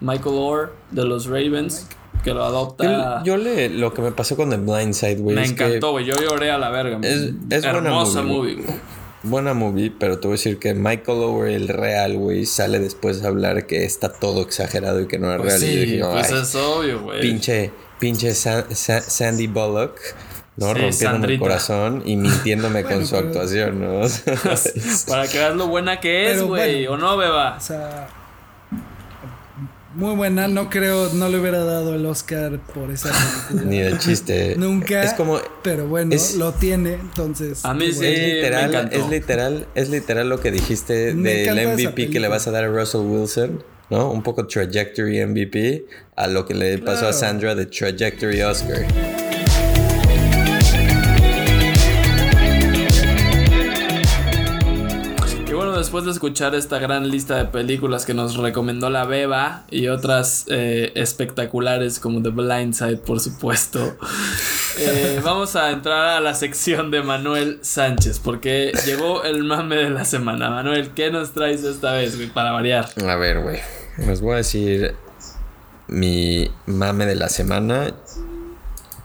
[0.00, 1.86] Michael Orr, de los Ravens.
[2.24, 3.22] Que lo adopta.
[3.24, 3.68] Yo, le.
[3.68, 5.36] Lo que me pasó con The Blind Side, güey.
[5.36, 6.04] Me encantó, güey.
[6.04, 6.98] Yo lloré a la verga.
[7.02, 8.76] Es, es Hermosa movie, güey.
[9.22, 13.22] Buena movie, pero te voy a decir que Michael Ower, el real, güey, sale después
[13.22, 15.86] a hablar que está todo exagerado y que no es pues real.
[15.86, 17.20] Sí, pues es obvio, güey.
[17.20, 17.70] Pinche
[18.02, 20.00] pinche Sandy Bullock.
[20.56, 20.74] ¿no?
[20.74, 24.00] Rompiéndome el corazón y mintiéndome con su actuación, ¿no?
[25.08, 27.56] Para que veas lo buena que es, güey, ¿o no, beba?
[27.56, 28.08] O sea,
[29.94, 33.10] muy buena, no creo, no le hubiera dado el Oscar por esa
[33.48, 33.70] película.
[33.70, 34.54] Ni de chiste.
[34.56, 35.02] Nunca.
[35.02, 35.40] Es como.
[35.62, 37.64] Pero bueno, lo tiene, entonces.
[37.64, 38.06] A mí sí.
[38.06, 42.50] Es literal, es literal, es literal lo que dijiste del MVP que le vas a
[42.50, 43.62] dar a Russell Wilson.
[43.90, 44.10] ¿no?
[44.10, 45.84] Un poco trajectory MVP
[46.16, 48.86] a lo que le pasó a Sandra de trajectory Oscar.
[55.92, 60.46] Después de escuchar esta gran lista de películas que nos recomendó la Beba y otras
[60.48, 63.98] eh, espectaculares como The Blind Side, por supuesto,
[64.78, 69.90] eh, vamos a entrar a la sección de Manuel Sánchez, porque llegó el mame de
[69.90, 70.48] la semana.
[70.48, 72.88] Manuel, ¿qué nos traes esta vez, para variar?
[73.06, 73.58] A ver, güey.
[73.98, 74.94] Les voy a decir
[75.88, 77.92] mi mame de la semana.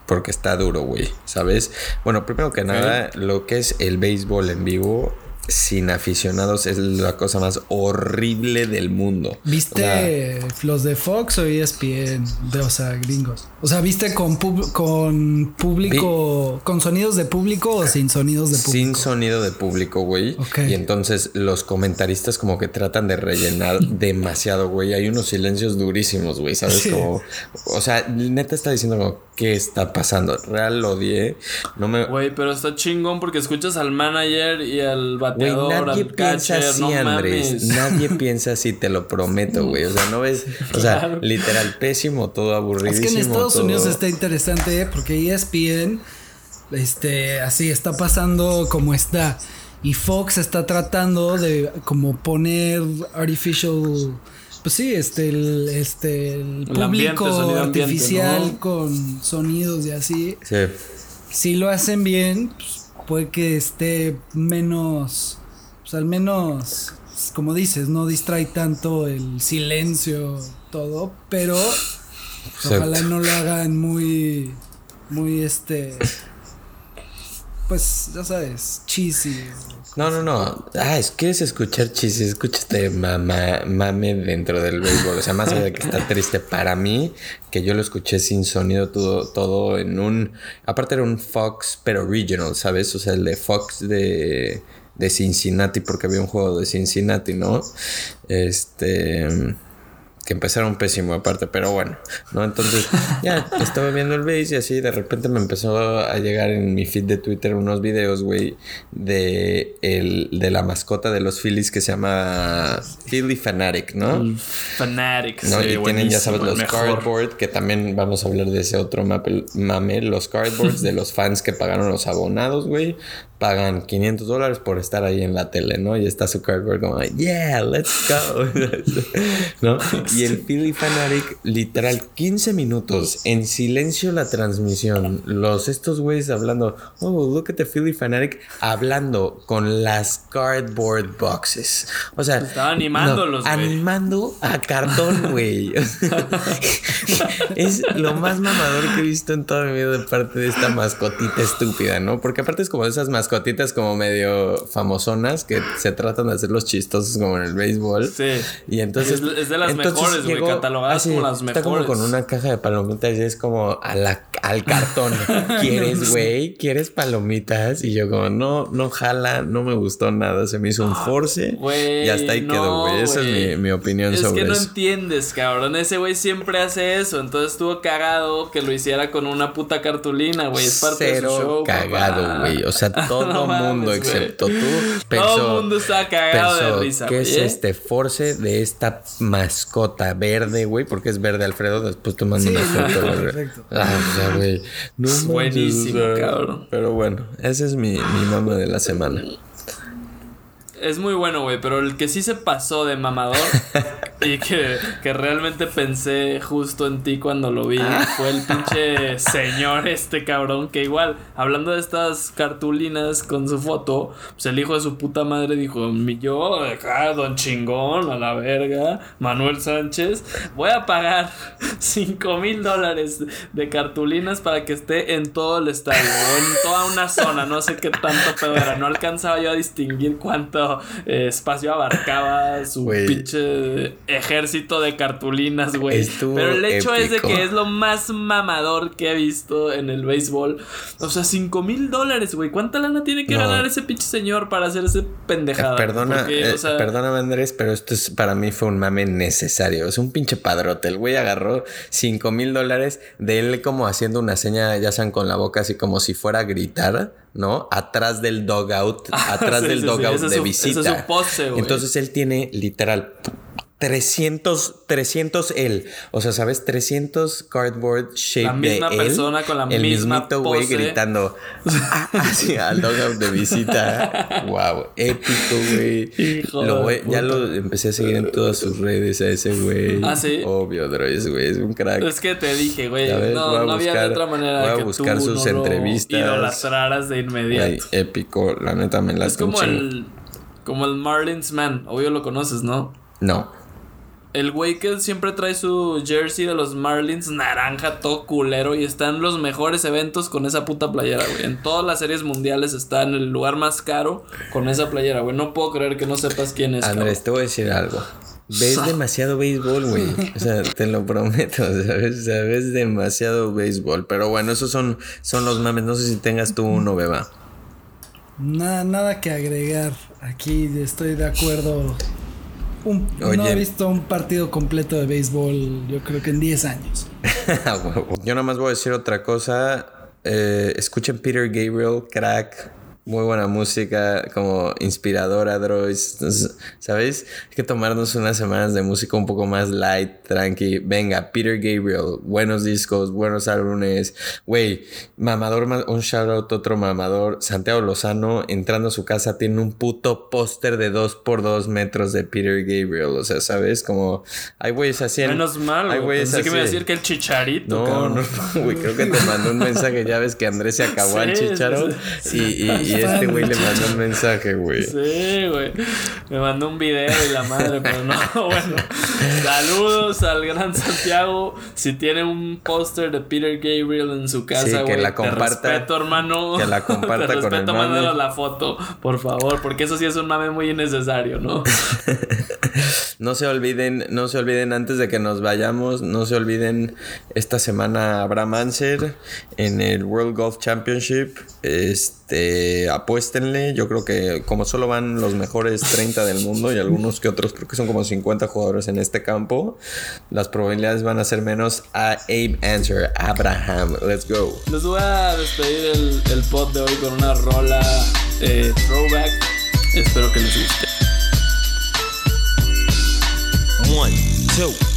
[0.05, 1.09] Porque está duro, güey.
[1.25, 1.69] ¿Sabes?
[2.05, 5.13] Bueno, primero que nada, lo que es el béisbol en vivo
[5.47, 9.37] sin aficionados es la cosa más horrible del mundo.
[9.43, 12.25] ¿Viste los de Fox o ESPN?
[12.51, 13.47] De, o sea, gringos.
[13.61, 18.71] O sea, ¿viste con, con público, con sonidos de público o sin sonidos de público?
[18.71, 20.37] Sin sonido de público, güey.
[20.67, 24.93] Y entonces los comentaristas como que tratan de rellenar demasiado, güey.
[24.93, 26.87] Hay unos silencios durísimos, güey, ¿sabes?
[26.91, 27.21] Como,
[27.65, 30.35] o sea, neta está diciendo como, ¿qué está pasando?
[30.35, 31.37] Real lo odié.
[31.77, 32.05] No me...
[32.05, 37.63] Güey, pero está chingón porque escuchas al manager y al nadie piensa así, Andrés.
[37.67, 39.85] Nadie piensa así, te lo prometo, güey.
[39.85, 40.45] O sea, no ves.
[40.73, 43.05] O sea, literal, pésimo, todo aburridísimo.
[43.05, 44.89] Es que en Estados Unidos está interesante, ¿eh?
[44.91, 46.01] porque ESPN,
[46.71, 49.37] este, así está pasando como está.
[49.83, 52.81] Y Fox está tratando de como poner
[53.13, 54.17] artificial.
[54.67, 57.25] Pues sí, este, el, este, el, público
[57.57, 60.37] artificial con sonidos y así.
[60.43, 60.57] Sí.
[61.31, 65.37] Si lo hacen bien, pues, puede que esté menos,
[65.83, 66.95] pues al menos,
[67.33, 70.37] como dices, no distrae tanto el silencio,
[70.69, 71.57] todo, pero
[72.65, 74.53] ojalá no lo hagan muy,
[75.09, 75.97] muy este,
[77.69, 79.45] pues ya sabes, cheesy.
[79.97, 80.65] No, no, no.
[80.75, 85.17] Ah, es que es escuchar cheesy, escúchate mama, mame dentro del béisbol.
[85.17, 87.15] O sea, más allá de que está triste para mí,
[87.49, 90.33] que yo lo escuché sin sonido todo, todo en un.
[90.67, 92.93] Aparte era un Fox, pero regional, ¿sabes?
[92.93, 94.61] O sea, el de Fox de,
[94.93, 97.61] de Cincinnati, porque había un juego de Cincinnati, ¿no?
[98.27, 99.55] Este
[100.27, 101.97] que empezaron pésimo aparte, pero bueno,
[102.33, 102.43] ¿no?
[102.43, 102.89] Entonces
[103.23, 106.85] ya estaba viendo el base y así de repente me empezó a llegar en mi
[106.85, 108.57] feed de Twitter unos videos, güey,
[108.91, 114.35] de, el, de la mascota de los Phillies que se llama Philly Fanatic, ¿no?
[114.75, 115.63] Fanatic, ¿no?
[115.63, 120.01] y tienen, ya sabes, los cardboard, que también vamos a hablar de ese otro mame,
[120.01, 122.97] los cardboards de los fans que pagaron los abonados, güey
[123.39, 125.95] pagan 500 dólares por estar ahí en la tele, ¿no?
[125.95, 128.45] Y está su cardboard como, yeah, let's go.
[129.61, 129.77] ¿No?
[130.15, 135.21] Y el Philly Fanatic, literal, 15 minutos en silencio la transmisión.
[135.25, 141.87] Los estos güeyes hablando, oh, look at the Philly Fanatic, hablando con las cardboard boxes.
[142.15, 145.73] O sea, estaba animándolos, Animando a cartón, güey.
[147.55, 150.69] es lo más mamador que he visto en toda mi vida de parte de esta
[150.69, 152.19] mascotita estúpida, ¿no?
[152.19, 156.35] Porque aparte es como de esas mascotitas mascotitas como medio famosonas que se tratan de
[156.35, 158.07] hacer los chistosos como en el béisbol.
[158.07, 158.39] Sí.
[158.69, 159.21] Y entonces.
[159.37, 161.57] Es, de las mejores, güey, catalogadas como las mejores.
[161.57, 165.13] Está como con una caja de palomitas y es como a la, al cartón.
[165.61, 166.55] ¿Quieres, güey?
[166.55, 167.83] ¿Quieres palomitas?
[167.83, 170.47] Y yo, como, no, no jala, no me gustó nada.
[170.47, 171.57] Se me hizo un ah, force.
[172.05, 173.01] y hasta ahí quedó, güey.
[173.01, 174.53] Esa es mi, opinión sobre eso.
[174.53, 175.75] Es que no entiendes, cabrón.
[175.75, 177.19] Ese güey siempre hace eso.
[177.19, 180.65] Entonces estuvo cagado que lo hiciera con una puta cartulina, güey.
[180.65, 181.63] Es parte de su show.
[181.65, 182.63] cagado, güey.
[182.63, 184.53] O sea, todo todo el mundo, excepto tú,
[185.07, 185.25] pensó.
[185.25, 187.05] Todo el mundo estaba cagado de risa.
[187.07, 190.85] ¿Qué es este force de esta mascota verde, güey?
[190.85, 191.81] Porque es verde, Alfredo.
[191.81, 193.21] Después te mando una foto.
[193.21, 193.65] Perfecto.
[193.71, 194.61] Ah, o sea, güey.
[194.97, 196.67] No Buenísimo, cabrón.
[196.69, 199.21] Pero bueno, ese es mi, mi mama de la semana.
[200.81, 203.35] Es muy bueno, güey, pero el que sí se pasó de mamador
[204.21, 207.79] y que, que, realmente pensé justo en ti cuando lo vi.
[208.15, 214.15] Fue el pinche señor este cabrón que igual, hablando de estas cartulinas con su foto,
[214.33, 218.33] pues el hijo de su puta madre dijo, mi yo, acá, don chingón, a la
[218.33, 220.23] verga, Manuel Sánchez,
[220.55, 221.29] voy a pagar
[221.79, 223.23] 5 mil dólares
[223.53, 227.75] de cartulinas para que esté en todo el estadio, en toda una zona, no sé
[227.75, 233.95] qué tanto pedo era, no alcanzaba yo a distinguir cuánto eh, espacio abarcaba su pinche
[234.07, 236.07] ejército de cartulinas, güey.
[236.19, 240.05] Pero el hecho es de que es lo más mamador que he visto en el
[240.05, 240.57] béisbol.
[240.99, 242.49] O sea, 5 mil dólares, güey.
[242.49, 245.75] ¿Cuánta lana tiene que ganar ese pinche señor para hacer ese pendejada?
[245.75, 249.87] Eh, perdona, eh, perdóname, Andrés, pero esto es, para mí fue un mame necesario.
[249.87, 250.87] Es un pinche padrote.
[250.87, 255.27] El güey agarró 5 mil dólares de él como haciendo una seña, ya sean con
[255.27, 257.67] la boca, así como si fuera a gritar ¿no?
[257.71, 261.05] Atrás del dogout, atrás del dogout de visita.
[261.55, 263.13] Entonces él tiene literal
[263.79, 265.85] 300, 300 él.
[266.11, 266.65] O sea, ¿sabes?
[266.65, 271.35] 300 cardboard shape la misma persona con la el misma mismito güey gritando
[272.13, 274.45] así al dogout de visita.
[274.47, 277.03] wow, épico, güey.
[277.07, 280.01] Ya lo empecé a seguir en todas sus redes a ese güey.
[280.03, 280.41] Ah, sí.
[280.43, 282.01] Obvio, Drois, güey, es un crack.
[282.03, 285.45] Es que te dije, güey, no, no había de otra manera voy a buscar sus
[285.45, 286.19] no entrevistas.
[286.19, 287.85] idolatraras de inmediato.
[287.91, 290.05] épico, la neta me la Es como el
[290.63, 292.91] como el Marlins Man, obvio lo conoces, ¿no?
[293.21, 293.51] No.
[294.37, 298.75] El güey que siempre trae su jersey de los Marlins naranja, todo culero.
[298.75, 301.43] Y está en los mejores eventos con esa puta playera, güey.
[301.43, 305.35] En todas las series mundiales está en el lugar más caro con esa playera, güey.
[305.35, 306.85] No puedo creer que no sepas quién es.
[306.85, 307.99] Andrés, te voy a decir algo.
[308.47, 310.05] Ves demasiado béisbol, güey.
[310.35, 312.19] O sea, te lo prometo, ¿sabes?
[312.19, 314.05] O sea, ves demasiado béisbol.
[314.05, 315.83] Pero bueno, esos son, son los mames.
[315.83, 317.27] No sé si tengas tú uno, beba.
[318.37, 319.93] Nada, nada que agregar.
[320.21, 321.95] Aquí estoy de acuerdo
[322.85, 327.07] no he visto un partido completo de béisbol, yo creo que en 10 años.
[328.23, 329.87] yo nada más voy a decir otra cosa.
[330.23, 332.76] Eh, escuchen Peter Gabriel, crack
[333.07, 336.17] muy buena música, como inspiradora, Droids.
[336.79, 337.25] ¿Sabéis?
[337.49, 340.79] Hay que tomarnos unas semanas de música un poco más light, tranqui.
[340.79, 344.13] Venga, Peter Gabriel, buenos discos, buenos álbumes.
[344.45, 344.83] Güey,
[345.15, 347.37] mamador, un shout out, otro mamador.
[347.39, 352.11] Santiago Lozano, entrando a su casa, tiene un puto póster de 2 por 2 metros
[352.11, 353.17] de Peter Gabriel.
[353.17, 353.83] O sea, ¿sabes?
[353.83, 354.25] Como,
[354.59, 355.21] hay güeyes así.
[355.21, 356.43] Menos mal, hay güeyes así.
[356.43, 357.87] que me decir que el chicharito.
[357.87, 358.23] No, no, no,
[358.63, 360.03] güey, creo que te mandó un mensaje.
[360.03, 361.87] Ya ves que Andrés se acabó al chicharo.
[362.33, 364.83] y este güey le mandó un mensaje, güey.
[364.83, 365.71] Sí, güey.
[366.29, 368.75] Me mandó un video y la madre, pero no, bueno.
[369.43, 371.55] Saludos al gran Santiago.
[371.73, 374.95] Si tiene un póster de Peter Gabriel en su casa, güey.
[374.95, 375.61] que la comparta.
[375.61, 376.57] Te respeto, hermano.
[376.57, 379.61] Que la comparta te respeto, con el la foto, por favor.
[379.61, 381.63] Porque eso sí es un mame muy innecesario, ¿no?
[383.19, 386.95] no se olviden, no se olviden antes de que nos vayamos, no se olviden
[387.35, 389.15] esta semana Abraham Anser
[389.57, 391.37] en el World Golf Championship.
[391.63, 393.73] Este este, apuéstenle.
[393.73, 397.53] Yo creo que como solo van los mejores 30 del mundo y algunos que otros,
[397.53, 399.77] creo que son como 50 jugadores en este campo,
[400.29, 403.95] las probabilidades van a ser menos a Abe Answer, Abraham.
[404.05, 404.59] Let's go.
[404.69, 407.81] Les voy a despedir el, el pod de hoy con una rola
[408.41, 409.31] eh, throwback.
[409.95, 410.87] Espero que les guste.
[413.89, 414.13] One,
[414.57, 414.96] two.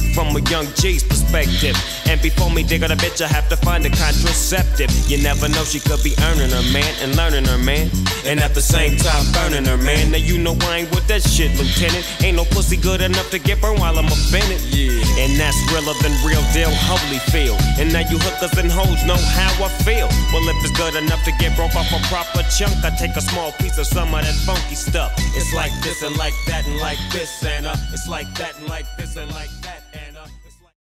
[0.13, 1.75] from a young G's perspective.
[2.07, 4.91] And before me dig on a bitch, I have to find a contraceptive.
[5.07, 7.89] You never know, she could be earning her man and learning her man.
[8.25, 10.11] And at the same time, burning her man.
[10.11, 12.05] Now you know I ain't with that shit, Lieutenant.
[12.23, 14.61] Ain't no pussy good enough to get burned while I'm offended.
[14.73, 14.91] Yeah.
[15.23, 17.55] And that's realer than real deal, holy feel.
[17.79, 20.07] And now you hookers and hoes know how I feel.
[20.31, 23.21] Well, if it's good enough to get broke off a proper chunk, I take a
[23.21, 25.13] small piece of some of that funky stuff.
[25.35, 28.67] It's like this and like that and like this and uh, it's like that and
[28.67, 29.49] like this and like